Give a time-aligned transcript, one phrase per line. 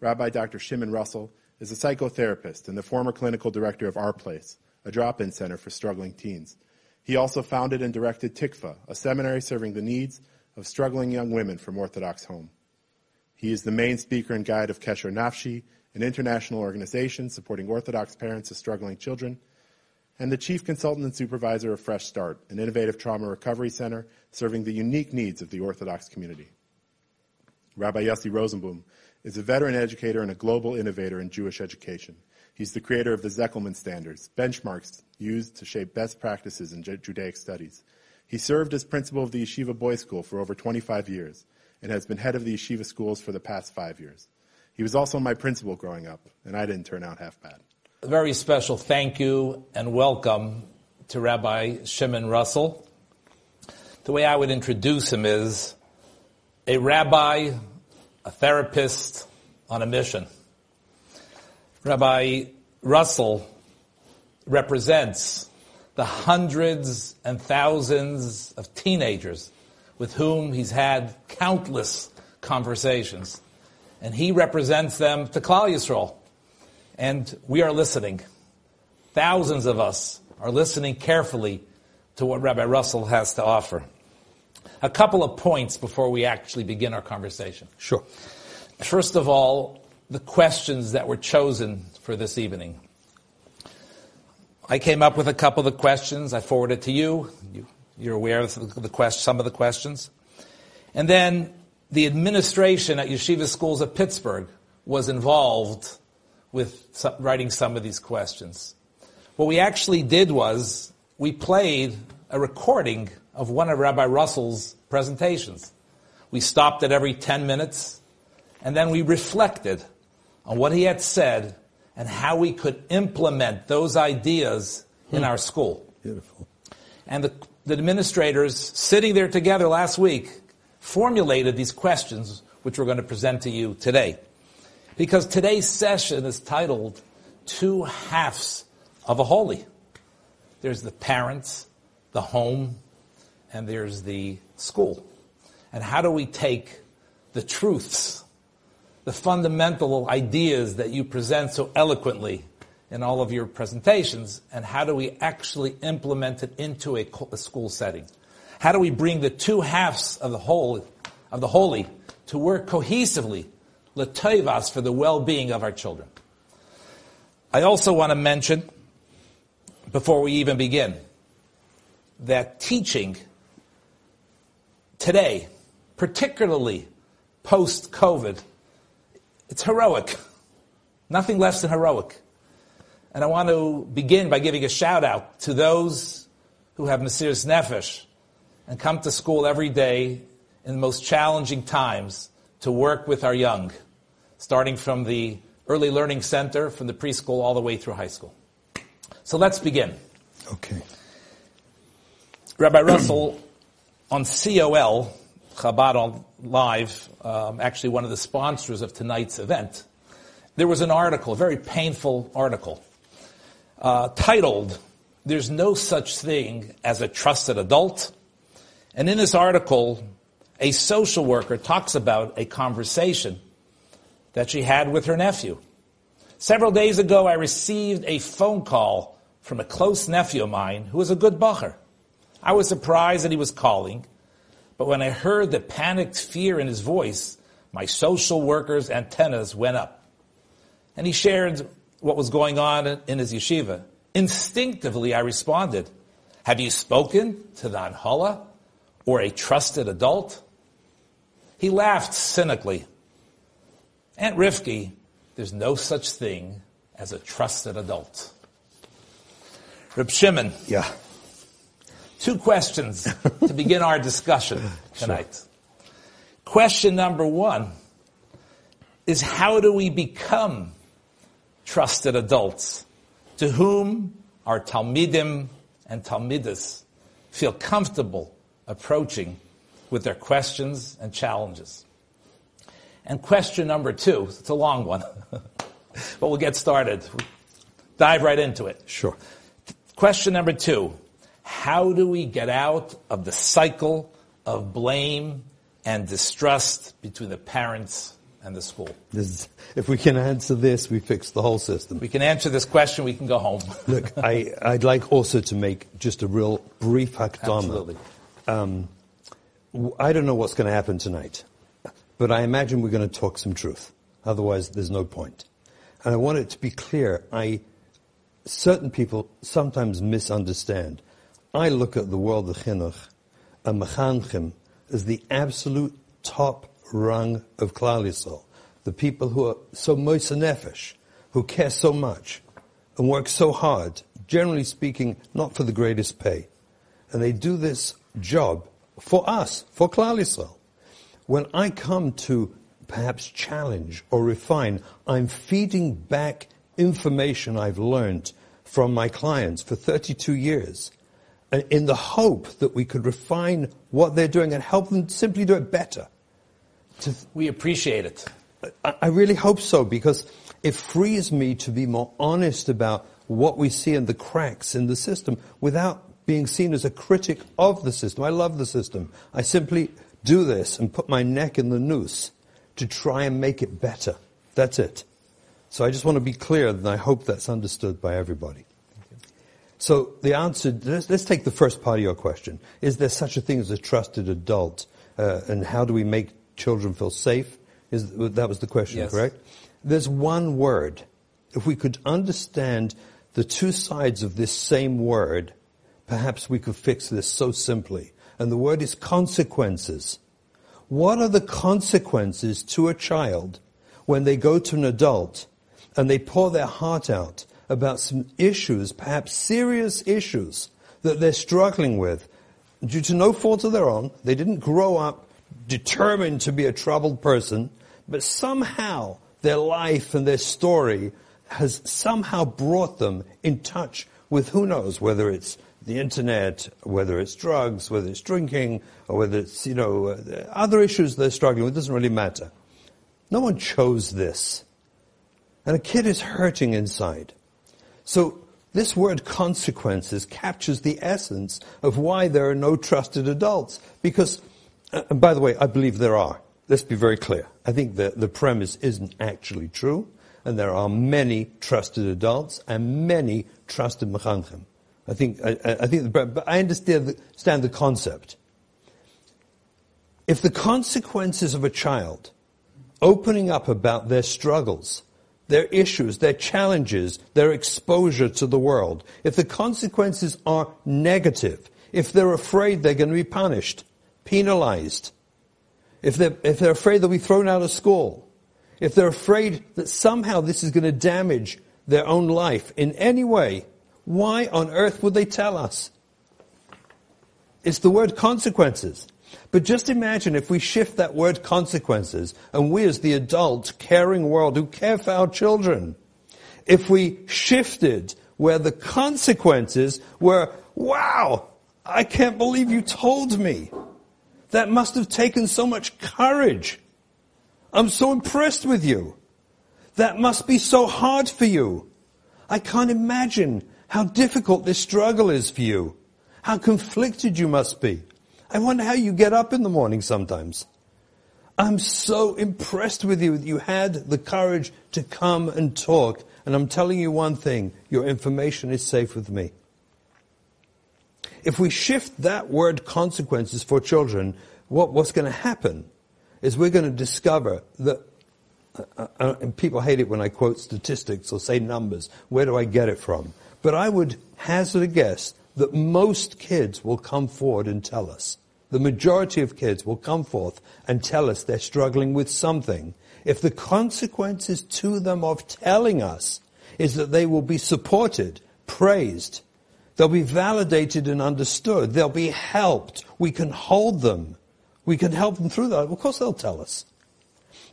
[0.00, 0.58] Rabbi Dr.
[0.58, 5.30] Shimon Russell is a psychotherapist and the former clinical director of Our Place, a drop-in
[5.30, 6.56] center for struggling teens.
[7.02, 10.22] He also founded and directed Tikva, a seminary serving the needs
[10.56, 12.48] of struggling young women from Orthodox home.
[13.34, 18.16] He is the main speaker and guide of Kesher Nafshi, an international organization supporting Orthodox
[18.16, 19.38] parents of struggling children,
[20.18, 24.64] and the chief consultant and supervisor of Fresh Start, an innovative trauma recovery center serving
[24.64, 26.48] the unique needs of the Orthodox community.
[27.80, 28.82] Rabbi Yossi Rosenblum
[29.24, 32.14] is a veteran educator and a global innovator in Jewish education.
[32.52, 37.38] He's the creator of the Zekelman Standards, benchmarks used to shape best practices in Judaic
[37.38, 37.82] studies.
[38.26, 41.46] He served as principal of the Yeshiva Boys School for over 25 years
[41.80, 44.28] and has been head of the Yeshiva schools for the past five years.
[44.74, 47.60] He was also my principal growing up, and I didn't turn out half bad.
[48.02, 50.64] A very special thank you and welcome
[51.08, 52.86] to Rabbi Shimon Russell.
[54.04, 55.74] The way I would introduce him is
[56.66, 57.52] a rabbi,
[58.24, 59.26] a therapist
[59.68, 60.26] on a mission.
[61.84, 62.44] Rabbi
[62.82, 63.46] Russell
[64.46, 65.48] represents
[65.94, 69.50] the hundreds and thousands of teenagers
[69.98, 73.40] with whom he's had countless conversations.
[74.00, 76.14] And he represents them to Klal Yisrael.
[76.96, 78.20] And we are listening.
[79.12, 81.62] Thousands of us are listening carefully
[82.16, 83.84] to what Rabbi Russell has to offer.
[84.82, 87.68] A couple of points before we actually begin our conversation.
[87.78, 88.02] Sure.
[88.78, 92.80] First of all, the questions that were chosen for this evening.
[94.68, 96.32] I came up with a couple of the questions.
[96.32, 97.30] I forwarded to you.
[97.98, 100.10] you are aware of the quest, some of the questions.
[100.94, 101.52] And then
[101.90, 104.48] the administration at Yeshiva Schools of Pittsburgh
[104.86, 105.98] was involved
[106.52, 106.86] with
[107.18, 108.74] writing some of these questions.
[109.36, 111.96] What we actually did was we played
[112.30, 115.72] a recording of one of Rabbi Russell's presentations.
[116.30, 118.02] We stopped at every 10 minutes
[118.60, 119.82] and then we reflected
[120.44, 121.56] on what he had said
[121.96, 125.16] and how we could implement those ideas hmm.
[125.16, 125.90] in our school.
[126.02, 126.46] Beautiful.
[127.06, 127.32] And the,
[127.64, 130.30] the administrators sitting there together last week
[130.78, 134.18] formulated these questions, which we're going to present to you today.
[134.98, 137.00] Because today's session is titled
[137.46, 138.66] Two Halves
[139.06, 139.64] of a Holy.
[140.60, 141.66] There's the parents,
[142.12, 142.76] the home,
[143.52, 145.04] and there's the school.
[145.72, 146.80] And how do we take
[147.32, 148.24] the truths
[149.04, 152.44] the fundamental ideas that you present so eloquently
[152.90, 157.36] in all of your presentations, and how do we actually implement it into a, a
[157.36, 158.04] school setting?
[158.58, 160.86] How do we bring the two halves of the whole,
[161.30, 161.86] of the holy,
[162.26, 163.46] to work cohesively,
[163.96, 166.08] letoivas, for the well-being of our children?
[167.52, 168.68] I also want to mention,
[169.90, 170.96] before we even begin,
[172.20, 173.16] that teaching
[175.00, 175.48] today,
[175.96, 176.86] particularly
[177.42, 178.40] post-COVID,
[179.48, 180.16] it's heroic.
[181.08, 182.16] Nothing less than heroic.
[183.12, 186.28] And I want to begin by giving a shout out to those
[186.74, 188.04] who have Mesiras Nefesh
[188.68, 190.20] and come to school every day
[190.64, 193.72] in the most challenging times to work with our young,
[194.38, 198.32] starting from the early learning center, from the preschool all the way through high school.
[199.24, 199.94] So let's begin.
[200.52, 200.80] Okay.
[202.58, 203.40] Rabbi Russell,
[204.10, 205.16] on COL,
[205.54, 209.84] Chabad on Live, um, actually one of the sponsors of tonight's event,
[210.56, 212.82] there was an article, a very painful article,
[213.80, 214.78] uh, titled,
[215.24, 218.12] There's No Such Thing as a Trusted Adult.
[218.94, 220.04] And in this article,
[220.58, 223.40] a social worker talks about a conversation
[224.32, 225.58] that she had with her nephew.
[226.38, 231.00] Several days ago, I received a phone call from a close nephew of mine who
[231.00, 231.74] is a good bacher.
[232.42, 234.06] I was surprised that he was calling
[234.80, 237.36] but when I heard the panicked fear in his voice,
[237.70, 240.08] my social worker's antennas went up.
[240.96, 241.68] And he shared
[242.00, 243.82] what was going on in his yeshiva.
[244.14, 245.90] Instinctively, I responded,
[246.44, 248.40] Have you spoken to the Anhala
[249.04, 250.42] or a trusted adult?
[251.58, 252.86] He laughed cynically.
[254.16, 254.92] Aunt Rifki,
[255.34, 256.62] there's no such thing
[256.94, 258.32] as a trusted adult.
[259.94, 260.52] Reb Shimon.
[260.66, 260.90] Yeah.
[262.20, 263.04] Two questions
[263.46, 264.60] to begin our discussion
[264.94, 265.34] tonight.
[265.34, 265.92] Sure.
[266.44, 267.72] Question number one
[269.06, 270.72] is how do we become
[271.64, 272.84] trusted adults
[273.38, 274.12] to whom
[274.44, 275.48] our Talmidim
[275.86, 276.82] and Talmidas
[277.30, 278.36] feel comfortable
[278.66, 279.40] approaching
[279.88, 281.86] with their questions and challenges?
[283.06, 287.02] And question number two, it's a long one, but we'll get started.
[287.96, 288.82] Dive right into it.
[288.84, 289.16] Sure.
[289.96, 290.92] Question number two
[291.50, 294.14] how do we get out of the cycle
[294.46, 295.42] of blame
[295.84, 298.88] and distrust between the parents and the school?
[299.10, 301.98] This, if we can answer this, we fix the whole system.
[301.98, 303.62] We can answer this question, we can go home.
[303.88, 307.56] Look, I, I'd like also to make just a real brief hakdama.
[307.64, 307.96] Absolutely.
[308.46, 308.88] Um,
[309.98, 311.42] I don't know what's going to happen tonight,
[312.16, 313.92] but I imagine we're going to talk some truth.
[314.24, 315.44] Otherwise, there's no point.
[316.04, 317.24] And I want it to be clear.
[317.32, 317.60] I,
[318.44, 321.02] certain people sometimes misunderstand.
[321.52, 323.08] I look at the world of chinuch
[323.64, 324.52] and mechanchim
[324.92, 328.44] as the absolute top rung of Klal Yisrael.
[328.84, 330.94] The people who are so moisa nefesh,
[331.32, 332.40] who care so much
[332.96, 336.46] and work so hard, generally speaking, not for the greatest pay.
[337.10, 338.68] And they do this job
[339.00, 340.56] for us, for Klal Yisrael.
[341.26, 342.54] When I come to
[342.86, 348.32] perhaps challenge or refine, I'm feeding back information I've learned
[348.62, 350.92] from my clients for 32 years
[351.52, 355.54] in the hope that we could refine what they're doing and help them simply do
[355.54, 356.06] it better.
[357.34, 358.24] We appreciate it.
[358.84, 360.30] I I really hope so because
[360.62, 364.86] it frees me to be more honest about what we see in the cracks in
[364.86, 368.24] the system without being seen as a critic of the system.
[368.24, 369.10] I love the system.
[369.32, 369.90] I simply
[370.24, 372.32] do this and put my neck in the noose
[372.76, 374.16] to try and make it better.
[374.54, 375.04] That's it.
[375.70, 378.66] So I just want to be clear and I hope that's understood by everybody.
[379.80, 382.60] So the answer, let's, let's take the first part of your question.
[382.82, 384.86] Is there such a thing as a trusted adult?
[385.16, 387.56] Uh, and how do we make children feel safe?
[387.90, 389.10] Is, that was the question, Yes.
[389.10, 389.36] correct?
[389.82, 391.02] There's one word.
[391.52, 392.94] If we could understand
[393.32, 395.54] the two sides of this same word,
[396.06, 398.12] perhaps we could fix this so simply.
[398.38, 400.18] And the word is consequences.
[400.88, 403.60] What are the consequences to a child
[404.04, 405.46] when they go to an adult
[405.96, 410.68] and they pour their heart out about some issues, perhaps serious issues
[411.02, 412.28] that they're struggling with
[412.84, 414.10] due to no fault of their own?
[414.24, 415.28] They didn't grow up
[415.66, 417.70] determined to be a troubled person,
[418.08, 421.12] but somehow their life and their story
[421.46, 427.34] has somehow brought them in touch with who knows whether it's the internet, whether it's
[427.34, 431.74] drugs, whether it's drinking, or whether it's, you know, uh, other issues they're struggling with.
[431.74, 432.52] It doesn't really matter.
[433.30, 434.64] No one chose this.
[435.64, 437.32] And a kid is hurting inside.
[438.10, 438.40] So
[438.72, 443.78] this word consequences captures the essence of why there are no trusted adults.
[444.02, 444.42] Because,
[444.92, 446.40] uh, and by the way, I believe there are.
[446.66, 447.46] Let's be very clear.
[447.64, 450.08] I think that the premise isn't actually true,
[450.44, 454.62] and there are many trusted adults and many trusted mechanchim.
[455.06, 458.34] I think, I, I I think, the, but I understand the, understand the concept.
[460.26, 462.32] If the consequences of a child
[463.00, 465.04] opening up about their struggles,
[465.50, 472.12] their issues, their challenges, their exposure to the world, if the consequences are negative, if
[472.12, 473.84] they're afraid they're going to be punished,
[474.24, 475.12] penalized,
[476.02, 478.26] if they're, if they're afraid they'll be thrown out of school,
[478.80, 483.24] if they're afraid that somehow this is going to damage their own life in any
[483.24, 483.66] way,
[484.04, 485.90] why on earth would they tell us?
[487.62, 489.06] It's the word consequences.
[489.50, 494.28] But just imagine if we shift that word consequences and we as the adult caring
[494.28, 495.96] world who care for our children,
[496.66, 501.48] if we shifted where the consequences were, wow,
[501.84, 503.70] I can't believe you told me.
[504.50, 506.80] That must have taken so much courage.
[507.72, 509.16] I'm so impressed with you.
[509.96, 511.90] That must be so hard for you.
[512.48, 515.96] I can't imagine how difficult this struggle is for you.
[516.42, 518.02] How conflicted you must be.
[518.52, 520.66] I wonder how you get up in the morning sometimes.
[521.56, 526.24] I'm so impressed with you that you had the courage to come and talk.
[526.46, 529.52] And I'm telling you one thing, your information is safe with me.
[531.44, 534.34] If we shift that word consequences for children,
[534.68, 535.84] what, what's going to happen
[536.42, 538.00] is we're going to discover that,
[538.76, 542.08] uh, uh, and people hate it when I quote statistics or say numbers.
[542.30, 543.32] Where do I get it from?
[543.62, 548.36] But I would hazard a guess that most kids will come forward and tell us.
[548.70, 552.94] The majority of kids will come forth and tell us they're struggling with something.
[553.24, 556.40] If the consequences to them of telling us
[556.78, 559.42] is that they will be supported, praised,
[559.96, 564.36] they'll be validated and understood, they'll be helped, we can hold them,
[564.84, 566.86] we can help them through that, of course they'll tell us.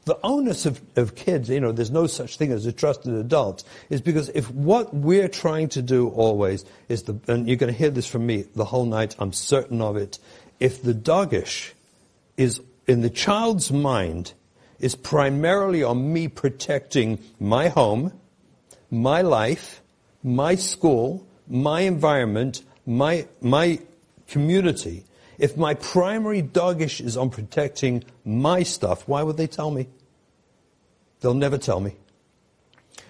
[0.07, 3.65] The onus of, of kids, you know, there's no such thing as a trusted adult,
[3.89, 7.77] is because if what we're trying to do always is the, and you're going to
[7.77, 10.17] hear this from me the whole night, I'm certain of it,
[10.61, 11.73] if the dagesh
[12.37, 14.31] is in the child's mind
[14.79, 18.17] is primarily on me protecting my home,
[18.89, 19.81] my life,
[20.23, 23.81] my school, my environment, my, my
[24.29, 25.03] community,
[25.37, 29.87] if my primary dagesh is on protecting my stuff, why would they tell me?
[31.19, 31.95] They'll never tell me.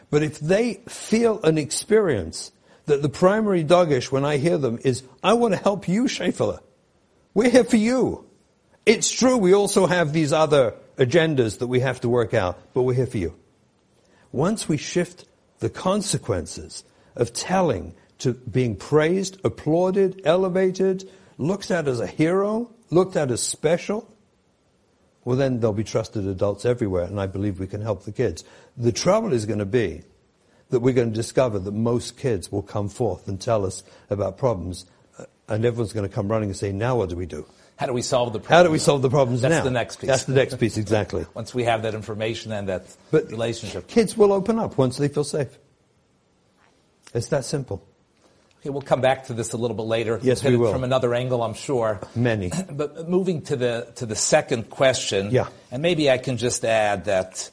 [0.10, 2.52] But if they feel an experience
[2.86, 6.60] that the primary dagesh when I hear them is, I want to help you, Shefela.
[7.34, 8.26] We're here for you.
[8.86, 12.84] It's true we also have these other agendas that we have to work out, but
[12.84, 13.36] we're here for you.
[14.32, 15.26] Once we shift
[15.60, 16.84] the consequences
[17.16, 23.42] of telling to being praised, applauded, elevated, looked at as a hero, looked at as
[23.42, 24.10] special,
[25.28, 28.46] well then there'll be trusted adults everywhere and I believe we can help the kids.
[28.78, 30.04] The trouble is going to be
[30.70, 34.38] that we're going to discover that most kids will come forth and tell us about
[34.38, 34.86] problems
[35.20, 37.46] uh, and everyone's going to come running and say, now what do we do?
[37.76, 38.58] How do we solve the problem?
[38.58, 39.64] How do we solve the problems That's now?
[39.66, 40.08] the next piece.
[40.08, 41.26] That's the next piece, exactly.
[41.34, 43.88] Once we have that information and that But relationship.
[43.90, 45.50] kids will open up once they feel safe.
[47.14, 47.86] It's that simple.
[48.70, 50.20] We'll come back to this a little bit later.
[50.22, 50.72] Yes, we will.
[50.72, 52.00] From another angle, I'm sure.
[52.16, 52.52] Many.
[52.72, 55.48] But moving to the to the second question, Yeah.
[55.72, 57.50] and maybe I can just add that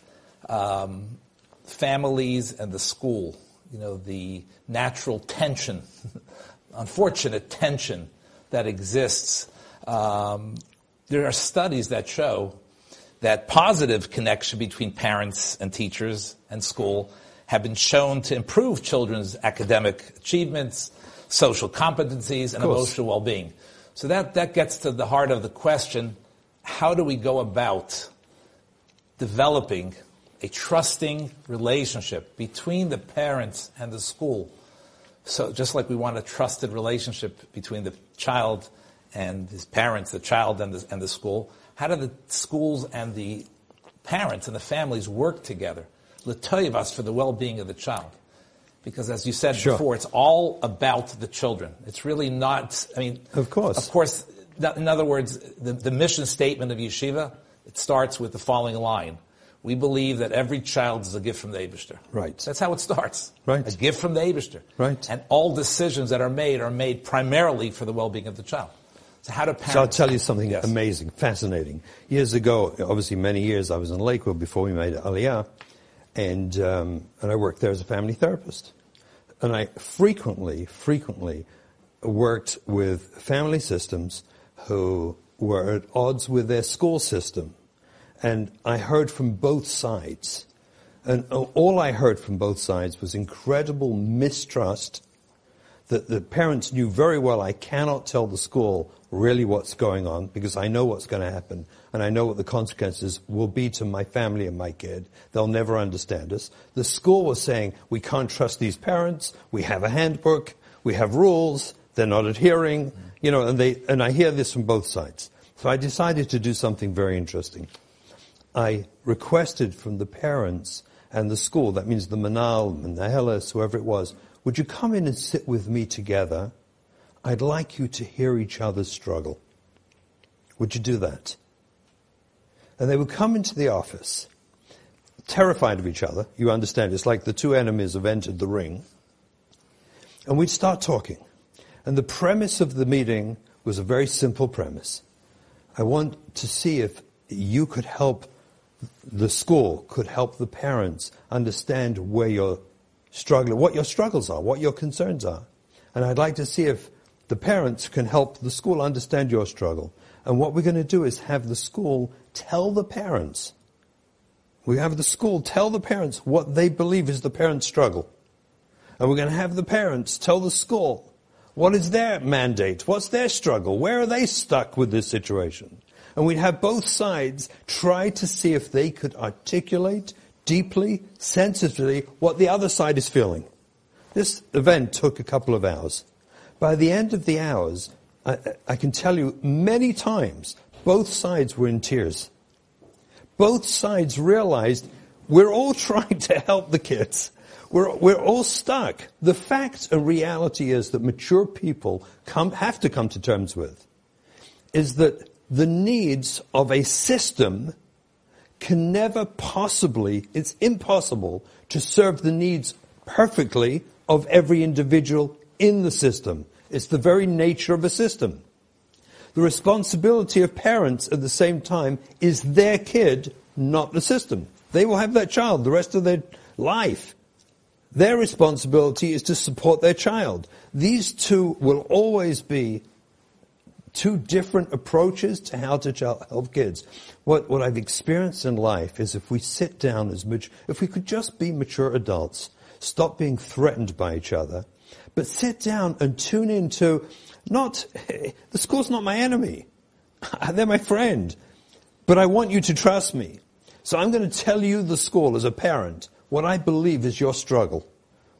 [0.49, 1.19] um,
[1.65, 3.37] families and the school,
[3.73, 5.83] you know, the natural tension,
[6.75, 8.09] unfortunate tension
[8.51, 9.49] that exists.
[9.87, 10.57] Um,
[11.09, 12.55] there are studies that show
[13.21, 17.11] that positive connection between parents and teachers and school
[17.47, 20.91] have been shown to improve children's academic achievements,
[21.35, 23.53] social competencies, and emotional well-being.
[23.95, 26.17] So that, that gets to the heart of the question,
[26.63, 28.09] how do we go about
[29.19, 29.95] developing
[30.43, 34.49] a trusting relationship between the parents and the school?
[35.25, 38.69] So just like we want a trusted relationship between the child
[39.13, 43.15] and his parents, the child and the, and the school, how do the schools and
[43.17, 43.45] the
[44.05, 45.87] parents and the families work together?
[46.27, 48.11] L'toyevas for the well-being of the child.
[48.85, 49.73] Because as you said Sure.
[49.75, 51.75] before, it's all about the children.
[51.87, 53.79] It's really not, I mean, Of course.
[53.79, 54.25] Of course,
[54.77, 57.33] in other words, the, the mission statement of yeshiva,
[57.67, 59.19] it starts with the following line.
[59.63, 61.97] We believe that every child is a gift from the Abishter.
[62.13, 62.37] Right.
[62.37, 63.33] That's how it starts.
[63.47, 63.67] Right.
[63.67, 64.61] A gift from the Abishter.
[64.77, 65.09] Right.
[65.09, 68.69] And all decisions that are made are made primarily for the well-being of the child.
[69.23, 69.73] So how do parents...
[69.73, 70.65] So I'll tell you something Yes.
[70.65, 71.83] amazing, fascinating.
[72.11, 75.47] Years ago, obviously many years, I was in Lakewood before we made Aliyah,
[76.17, 78.73] and, um, and I worked there as a family therapist.
[79.41, 81.47] And I frequently, frequently
[82.03, 84.25] worked with family systems
[84.67, 87.55] who were at odds with their school system.
[88.23, 90.47] And I heard from both sides.
[91.05, 95.07] And all I heard from both sides was incredible mistrust
[95.89, 100.29] that the parents knew very well I cannot tell the school really what's going on
[100.29, 103.71] because I know what's going to happen and I know what the consequences will be
[103.71, 105.09] to my family and my kid.
[105.31, 106.51] They'll never understand us.
[106.75, 109.33] The school was saying we can't trust these parents.
[109.53, 110.55] We have a handbook.
[110.83, 111.73] We have rules.
[111.95, 112.91] They're not adhering.
[113.21, 115.31] You know, and they, and I hear this from both sides.
[115.55, 117.69] So I decided to do something very interesting.
[118.57, 120.83] I requested from the parents
[121.13, 125.07] and the school, that means the Manal, Menahelis, whoever it was, would you come in
[125.07, 126.51] and sit with me together?
[127.25, 129.39] I'd like you to hear each other's struggle.
[130.59, 131.37] Would you do that?
[132.79, 134.29] And they would come into the office,
[135.27, 136.27] terrified of each other.
[136.37, 138.83] You understand, it's like the two enemies have entered the ring.
[140.27, 141.19] And we'd start talking.
[141.87, 145.03] And the premise of the meeting was a very simple premise.
[145.77, 148.27] I want to see if you could help
[149.11, 152.59] the school, could help the parents understand where you're
[153.11, 155.45] struggling, what your struggles are, what your concerns are.
[155.95, 156.91] And I'd like to see if
[157.29, 159.93] the parents can help the school understand your struggle.
[160.25, 163.55] And what we're going to do is have the school tell the parents.
[164.67, 168.11] We have the school tell the parents what they believe is the parents' struggle.
[168.99, 171.13] And we're going to have the parents tell the school
[171.55, 175.79] what is their mandate, what's their struggle, where are they stuck with this situation.
[176.17, 180.15] And we'd have both sides try to see if they could articulate
[180.45, 183.45] deeply, sensitively, what the other side is feeling.
[184.15, 186.05] This event took a couple of hours.
[186.61, 187.91] By the end of the hours,
[188.25, 188.39] I,
[188.69, 192.31] I can tell you many times, both sides were in tears.
[193.37, 194.89] Both sides realized
[195.29, 197.31] we're all trying to help the kids.
[197.71, 199.09] We're, we're all stuck.
[199.21, 203.85] The fact and reality is that mature people come, have to come to terms with
[204.73, 207.75] is that the needs of a system
[208.61, 212.75] can never possibly, it's impossible to serve the needs
[213.07, 216.47] perfectly of every individual in the system.
[216.71, 218.44] It's the very nature of a system.
[219.35, 224.47] The responsibility of parents at the same time is their kid, not the system.
[224.73, 226.23] They will have that child the rest of their
[226.57, 227.15] life.
[227.93, 230.49] Their responsibility is to support their child.
[230.73, 232.83] These two will always be
[233.93, 235.93] two different approaches to how to
[236.29, 236.85] help kids.
[237.23, 240.89] What, what I've experienced in life is if we sit down as much, if we
[240.89, 242.51] could just be mature adults,
[242.81, 244.65] stop being threatened by each other,
[245.15, 247.07] but sit down and tune into
[247.49, 247.87] not,
[248.51, 249.67] the school's not my enemy.
[250.53, 251.35] They're my friend.
[252.07, 253.41] But I want you to trust me.
[253.83, 257.21] So I'm going to tell you the school as a parent what I believe is
[257.21, 257.87] your struggle.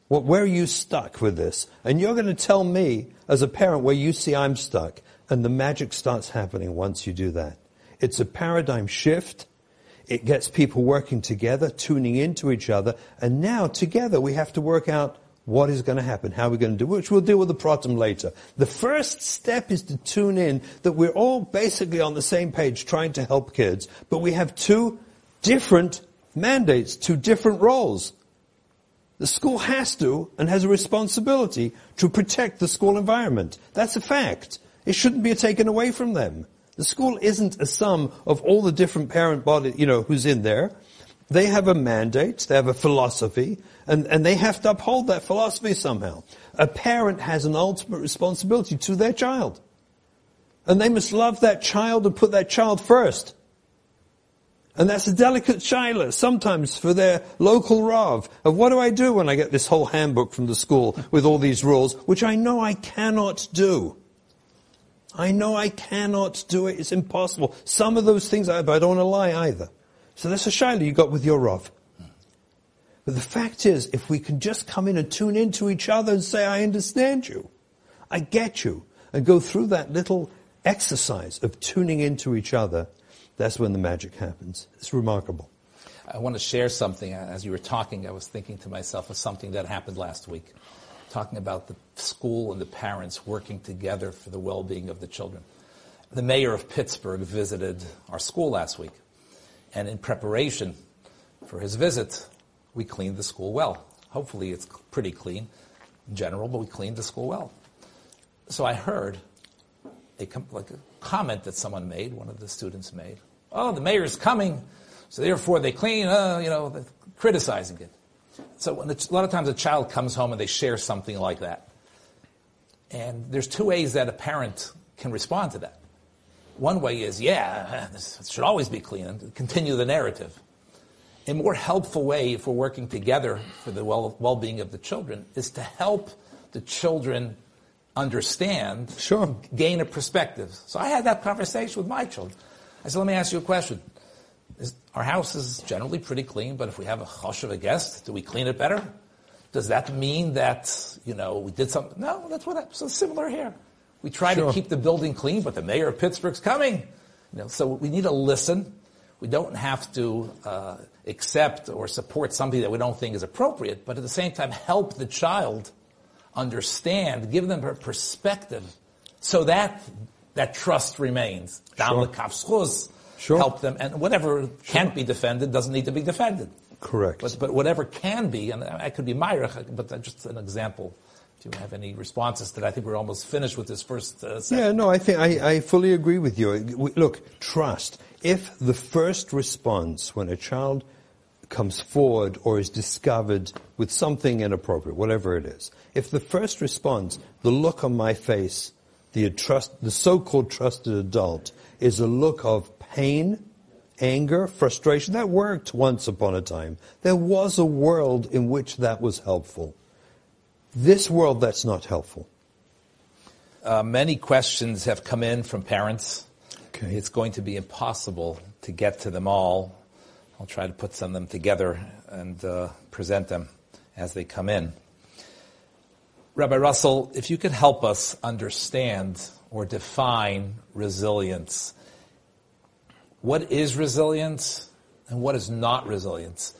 [0.07, 1.67] What, where are you stuck with this?
[1.83, 5.01] And you're going to tell me as a parent where you see I'm stuck.
[5.29, 7.57] And the magic starts happening once you do that.
[7.99, 9.47] It's a paradigm shift.
[10.07, 12.95] It gets people working together, tuning into each other.
[13.19, 16.51] And now together we have to work out what is going to happen, how are
[16.51, 18.33] we're going to do, which we'll deal with the problem later.
[18.57, 22.85] The first step is to tune in that we're all basically on the same page
[22.85, 24.99] trying to help kids, but we have two
[25.43, 26.01] different
[26.35, 28.13] mandates, two different roles.
[29.19, 33.57] The school has to and has a responsibility to protect the school environment.
[33.73, 34.59] That's a fact.
[34.85, 36.47] It shouldn't be taken away from them.
[36.75, 40.41] The school isn't a sum of all the different parent body, you know, who's in
[40.41, 40.75] there.
[41.29, 45.23] They have a mandate, they have a philosophy, and, and they have to uphold that
[45.23, 46.23] philosophy somehow.
[46.53, 49.59] A parent has an ultimate responsibility to their child.
[50.67, 53.35] And they must love that child and put that child first.
[54.77, 59.13] And that's a delicate shiloh sometimes for their local Rav of what do I do
[59.13, 62.35] when I get this whole handbook from the school with all these rules, which I
[62.35, 63.95] know I cannot do.
[65.13, 66.79] I know I cannot do it.
[66.79, 67.55] It's impossible.
[67.63, 69.69] Some of those things, I, but I don't want to lie either.
[70.15, 71.71] So that's a shiloh you got with your Rav.
[73.05, 76.13] But the fact is, if we can just come in and tune into each other
[76.13, 77.49] and say, I understand you,
[78.09, 80.31] I get you, and go through that little
[80.63, 82.87] exercise of tuning into each other,
[83.37, 84.67] that's when the magic happens.
[84.75, 85.49] It's remarkable.
[86.11, 87.13] I want to share something.
[87.13, 90.53] As you were talking, I was thinking to myself of something that happened last week,
[91.09, 95.43] talking about the school and the parents working together for the well-being of the children.
[96.11, 98.91] The mayor of Pittsburgh visited our school last week,
[99.75, 100.73] and in preparation
[101.45, 102.25] for his visit,
[102.73, 103.85] we cleaned the school well.
[104.09, 105.47] Hopefully it's pretty clean
[106.07, 107.51] in general, but we cleaned the school well.
[108.47, 109.17] So I heard
[110.19, 113.17] a, like a comment that someone made, one of the students made.
[113.51, 114.63] Oh, the mayor's coming,
[115.09, 116.85] so therefore they clean, uh, you know,
[117.17, 117.91] criticizing it.
[118.57, 121.69] So a lot of times a child comes home and they share something like that.
[122.91, 125.79] And there's two ways that a parent can respond to that.
[126.57, 130.39] One way is, yeah, this should always be clean, and continue the narrative
[131.27, 135.25] a more helpful way if we're working together for the well, well-being of the children
[135.35, 136.11] is to help
[136.51, 137.35] the children
[137.95, 139.35] understand, sure.
[139.55, 140.53] gain a perspective.
[140.67, 142.37] So I had that conversation with my children.
[142.83, 143.81] I said, let me ask you a question.
[144.59, 147.57] Is, our house is generally pretty clean, but if we have a hush of a
[147.57, 148.83] guest, do we clean it better?
[149.51, 151.99] Does that mean that, you know, we did something?
[151.99, 153.53] No, that's what, so similar here.
[154.05, 154.45] We try sure.
[154.45, 156.83] to keep the building clean, but the mayor of Pittsburgh's coming.
[157.33, 158.71] You know, so we need to listen.
[159.19, 163.83] We don't have to, uh, accept or support something that we don't think is appropriate,
[163.83, 165.71] but at the same time help the child
[166.35, 168.63] understand, give them a perspective
[169.21, 169.81] so that
[170.35, 171.63] that trust remains.
[171.75, 172.01] Sure.
[173.17, 173.37] sure.
[173.37, 174.51] help them, and whatever sure.
[174.67, 176.51] can't be defended doesn't need to be defended.
[176.79, 177.21] Correct.
[177.21, 180.95] But, but whatever can be, and I could be maarich, but just an example.
[181.45, 182.63] Do you have any responses that?
[182.63, 184.23] I think we're almost finished with this first.
[184.23, 186.51] Uh, yeah, no, I think I, I fully agree with you.
[186.95, 188.01] Look, trust.
[188.23, 190.83] If the first response when a child
[191.49, 197.19] comes forward or is discovered with something inappropriate, whatever it is, if the first response,
[197.43, 198.71] the look on my face,
[199.13, 203.51] the, trust, the so-called trusted adult, is a look of pain,
[203.99, 206.79] anger, frustration, that worked once upon a time.
[207.03, 209.75] There was a world in which that was helpful.
[210.75, 212.27] This world, that's not helpful.
[213.63, 216.25] Uh, many questions have come in from parents.
[216.67, 216.95] Okay.
[216.95, 219.75] It's going to be impossible to get to them all
[220.39, 223.47] I'll try to put some of them together and uh, present them
[223.95, 224.73] as they come in.
[226.35, 231.73] Rabbi Russell, if you could help us understand or define resilience.
[233.21, 234.69] What is resilience
[235.07, 236.53] and what is not resilience?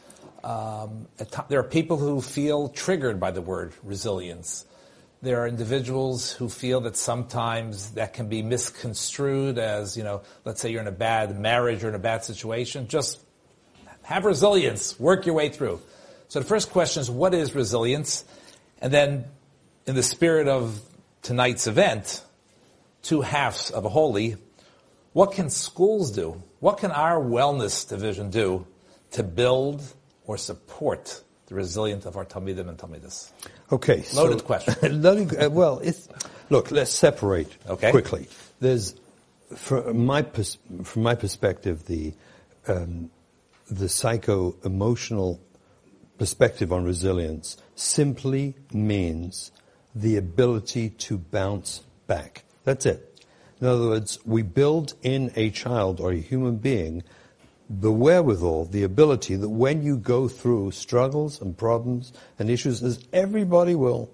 [0.45, 1.08] Um,
[1.49, 4.63] there are people who feel triggered by the word resilience.
[5.23, 10.62] There are individuals who feel that sometimes that can be misconstrued as, you know, let's
[10.62, 12.88] say you're in a bad marriage or in a bad situation.
[12.88, 13.19] Just
[14.03, 14.99] have resilience.
[14.99, 15.81] Work your way through.
[16.27, 18.23] So the first question is, what is resilience?
[18.79, 19.25] And then,
[19.88, 20.79] in the spirit of
[21.23, 22.23] tonight's event,
[23.01, 24.36] two halves of a holy,
[25.12, 26.43] what can schools do?
[26.60, 28.67] What can our wellness division do
[29.13, 29.81] to build
[30.27, 33.31] or support the resilience of our Talmidim and Talmidas?
[33.71, 34.03] Okay.
[34.13, 35.01] Loaded so, question.
[35.01, 36.07] loaded, uh, well, it's,
[36.49, 37.91] Look, let's separate Okay.
[37.91, 38.27] quickly.
[38.59, 38.95] There's,
[39.55, 42.13] from my, pers- from my perspective, the,
[42.67, 43.09] um,
[43.69, 45.39] the psycho-emotional
[46.17, 49.51] perspective on resilience simply means
[49.93, 52.43] the ability to bounce back.
[52.63, 53.23] That's it.
[53.61, 57.03] In other words, we build in a child or a human being
[57.69, 62.99] the wherewithal, the ability that when you go through struggles and problems and issues, as
[63.12, 64.12] everybody will,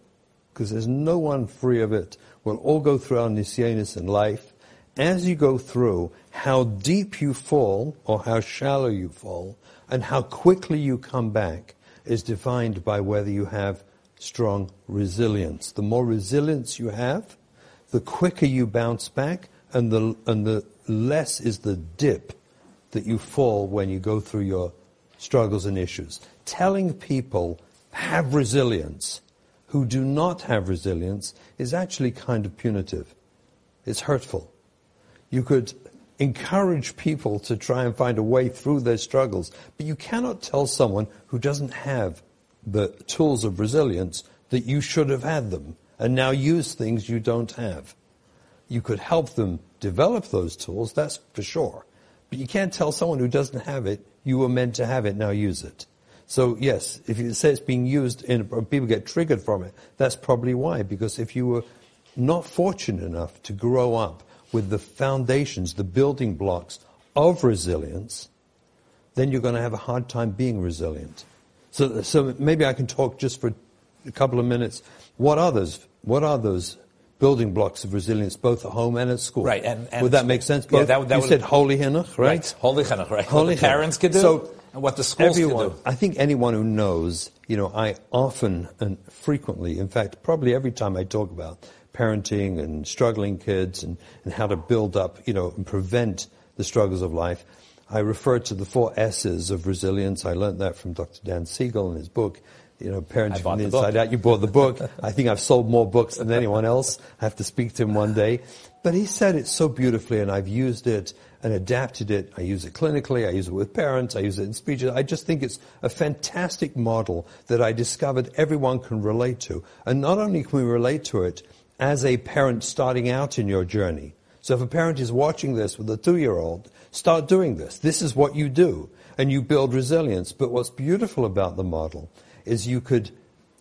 [0.53, 4.53] because there's no one free of it, we'll all go through our nisyanis in life.
[4.97, 9.57] As you go through, how deep you fall or how shallow you fall
[9.89, 13.83] and how quickly you come back is defined by whether you have
[14.17, 15.71] strong resilience.
[15.71, 17.37] The more resilience you have,
[17.91, 22.33] the quicker you bounce back and the, and the less is the dip
[22.91, 24.73] that you fall when you go through your
[25.17, 26.19] struggles and issues.
[26.45, 27.59] Telling people
[27.91, 29.21] have resilience
[29.67, 33.15] who do not have resilience is actually kind of punitive.
[33.85, 34.51] It's hurtful.
[35.29, 35.73] You could
[36.19, 40.67] encourage people to try and find a way through their struggles, but you cannot tell
[40.67, 42.21] someone who doesn't have
[42.65, 47.19] the tools of resilience that you should have had them and now use things you
[47.19, 47.95] don't have.
[48.67, 51.85] You could help them develop those tools, that's for sure.
[52.31, 55.15] But you can't tell someone who doesn't have it, you were meant to have it,
[55.15, 55.85] now use it.
[56.25, 60.15] So yes, if you say it's being used and people get triggered from it, that's
[60.15, 60.81] probably why.
[60.81, 61.63] Because if you were
[62.15, 66.79] not fortunate enough to grow up with the foundations, the building blocks
[67.17, 68.29] of resilience,
[69.15, 71.25] then you're going to have a hard time being resilient.
[71.71, 73.53] So, so maybe I can talk just for
[74.05, 74.83] a couple of minutes.
[75.17, 75.85] What are those?
[76.01, 76.77] What are those
[77.21, 79.43] building blocks of resilience, both at home and at school?
[79.45, 80.67] Right, and- and would that make sense?
[80.69, 82.55] Yeah, that that you would- said holy chinuch, right?
[82.59, 83.23] Holy chinuch, right?
[83.23, 85.81] Holy what parents could do So and what the schools everyone, could do.
[85.85, 90.71] I think anyone who knows, you know, I often and frequently, in fact, probably every
[90.71, 91.59] time I talk about
[91.93, 96.63] parenting and struggling kids and, and how to build up, you know, and prevent the
[96.63, 97.45] struggles of life,
[97.89, 100.25] I refer to the four S's of resilience.
[100.25, 101.19] I learned that from Dr.
[101.23, 102.41] Dan Siegel in his book,
[102.81, 103.77] you know, Parenting I from the the.
[103.77, 104.11] Inside Out.
[104.11, 104.79] You bought the book.
[105.01, 106.99] I think I've sold more books than anyone else.
[107.21, 108.41] I have to speak to him one day.
[108.83, 111.13] But he said it so beautifully and I've used it
[111.43, 112.33] and adapted it.
[112.37, 113.27] I use it clinically.
[113.27, 114.15] I use it with parents.
[114.15, 114.91] I use it in speeches.
[114.91, 119.63] I just think it's a fantastic model that I discovered everyone can relate to.
[119.85, 121.43] And not only can we relate to it
[121.79, 124.13] as a parent starting out in your journey.
[124.41, 127.77] So if a parent is watching this with a two-year-old, start doing this.
[127.77, 128.89] This is what you do.
[129.17, 130.31] And you build resilience.
[130.31, 132.09] But what's beautiful about the model
[132.45, 133.11] is you could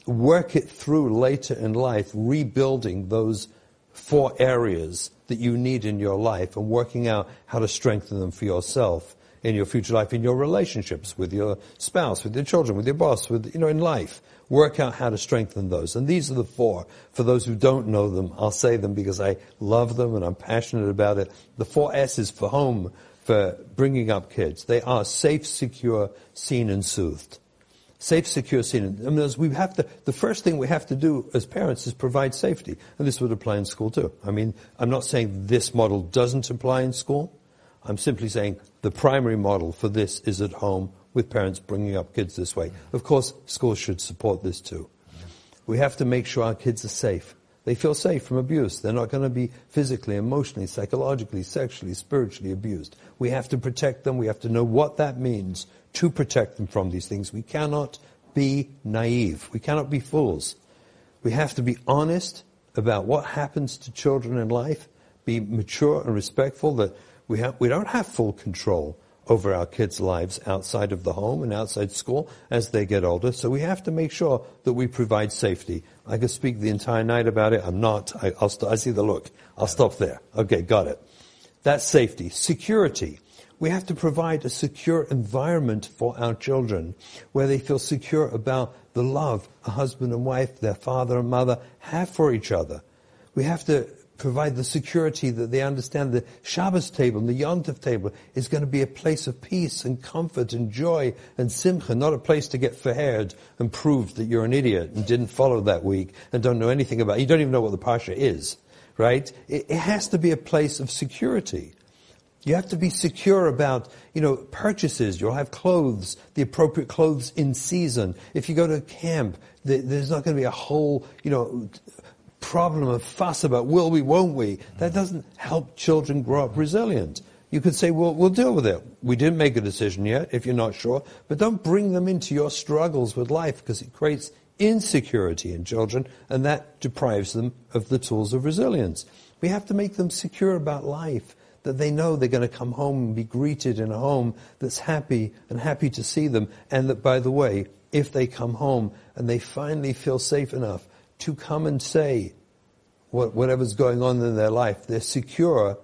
[0.06, 3.48] work it through later in life, rebuilding those
[3.92, 8.30] four areas that you need in your life and working out how to strengthen them
[8.30, 12.76] for yourself in your future life, in your relationships with your spouse, with your children,
[12.76, 14.20] with your boss, with, you know, in life.
[14.48, 15.94] Work out how to strengthen those.
[15.96, 16.86] And these are the four.
[17.12, 20.34] For those who don't know them, I'll say them because I love them and I'm
[20.34, 21.30] passionate about it.
[21.56, 24.64] The four S's for home, for bringing up kids.
[24.64, 27.38] They are safe, secure, seen and soothed
[28.00, 28.98] safe, secure, seen.
[29.06, 31.92] I mean, we have to, the first thing we have to do as parents is
[31.92, 32.76] provide safety.
[32.98, 34.12] And this would apply in school too.
[34.26, 37.38] I mean, I'm not saying this model doesn't apply in school.
[37.84, 42.14] I'm simply saying the primary model for this is at home with parents bringing up
[42.14, 42.72] kids this way.
[42.92, 44.88] Of course, schools should support this too.
[45.66, 47.36] We have to make sure our kids are safe.
[47.64, 48.80] They feel safe from abuse.
[48.80, 52.96] They're not going to be physically, emotionally, psychologically, sexually, spiritually abused.
[53.18, 54.16] We have to protect them.
[54.16, 57.33] We have to know what that means to protect them from these things.
[57.33, 57.98] We cannot
[58.35, 59.48] be naive.
[59.53, 60.57] We cannot be fools.
[61.22, 62.44] We have to be honest
[62.76, 64.88] about what happens to children in life,
[65.24, 66.96] be mature and respectful that
[67.29, 68.98] we, have, we don't have full control
[69.29, 73.31] over our kids' lives outside of the home and outside school as they get older.
[73.31, 75.85] So we have to make sure that we provide safety.
[76.07, 77.62] I could speak the entire night about it.
[77.64, 78.12] I'm not.
[78.22, 79.31] I, will st- I see the look.
[79.57, 80.20] I'll stop there.
[80.37, 81.00] Okay, got it.
[81.62, 82.31] That's safety.
[82.31, 83.20] Security.
[83.60, 86.94] We have to provide a secure environment for our children
[87.32, 91.58] where they feel secure about the love a husband and wife, their father and mother
[91.80, 92.82] have for each other.
[93.34, 97.80] We have to provide the security that they understand the Shabbos table and the Yontif
[97.80, 101.94] table is going to be a place of peace and comfort and joy and simcha,
[101.94, 105.60] not a place to get verheerd and prove that you're an idiot and didn't follow
[105.60, 107.20] that week and don't know anything about it.
[107.20, 108.56] You don't even know what the Pasha is,
[108.96, 109.30] right?
[109.48, 111.74] It, it has to be a place of security.
[112.42, 115.20] You have to be secure about, you know, purchases.
[115.20, 118.14] You'll have clothes, the appropriate clothes in season.
[118.33, 121.68] If you go to camp, there's not going to be a whole, you know,
[122.40, 124.59] problem of fuss about will we, won't we.
[124.79, 127.20] That doesn't help children grow up resilient.
[127.50, 128.83] You could say, well, we'll deal with it.
[129.03, 132.35] We didn't make a decision yet, if you're not sure, but don't bring them into
[132.35, 137.88] your struggles with life because it creates insecurity in children, and that deprives them of
[137.88, 139.05] the tools of resilience.
[139.40, 142.72] We have to make them secure about life, that they know they're going to come
[142.72, 146.88] home and be greeted in a home that's happy and happy to see them, and
[146.88, 150.86] that, by the way, if they come home and they finally feel safe enough
[151.18, 152.32] to come and say
[153.10, 155.78] what, whatever's going on in their life, they're secure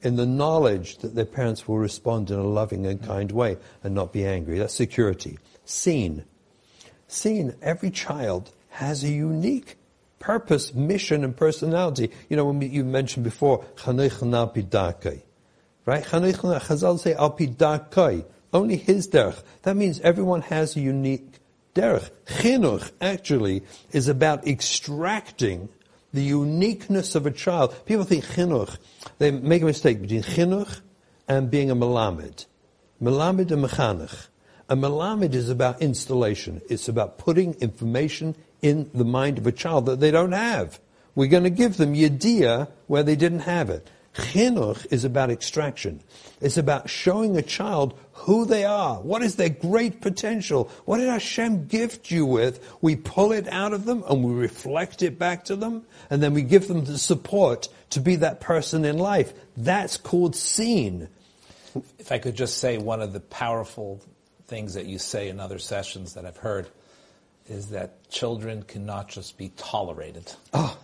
[0.00, 3.94] in the knowledge that their parents will respond in a loving and kind way and
[3.94, 4.58] not be angry.
[4.58, 5.38] That's security.
[5.64, 6.24] Seen.
[7.08, 9.76] Seen, every child has a unique
[10.18, 12.10] purpose, mission, and personality.
[12.28, 14.10] You know, when you mentioned before, right?
[16.04, 17.14] Chazal say
[18.52, 19.42] only his derech.
[19.62, 21.38] That means everyone has a unique
[21.74, 22.10] derech.
[22.26, 25.68] Chinuch actually is about extracting
[26.12, 27.74] the uniqueness of a child.
[27.84, 28.78] People think chinuch,
[29.18, 30.80] they make a mistake between chinuch
[31.26, 32.46] and being a melamed.
[33.02, 34.28] Melamed and mechanech.
[34.70, 36.60] A melamed is about installation.
[36.68, 40.80] It's about putting information in the mind of a child that they don't have.
[41.14, 43.88] We're going to give them yediyah where they didn't have it.
[44.14, 46.00] Chinuch is about extraction.
[46.40, 48.96] It's about showing a child who they are.
[49.00, 50.70] What is their great potential?
[50.84, 52.76] What did Hashem gift you with?
[52.80, 56.34] We pull it out of them and we reflect it back to them and then
[56.34, 59.32] we give them the support to be that person in life.
[59.56, 61.08] That's called seen.
[61.98, 64.02] If I could just say one of the powerful
[64.48, 66.68] things that you say in other sessions that I've heard
[67.50, 70.32] is that children cannot just be tolerated.
[70.52, 70.78] Oh.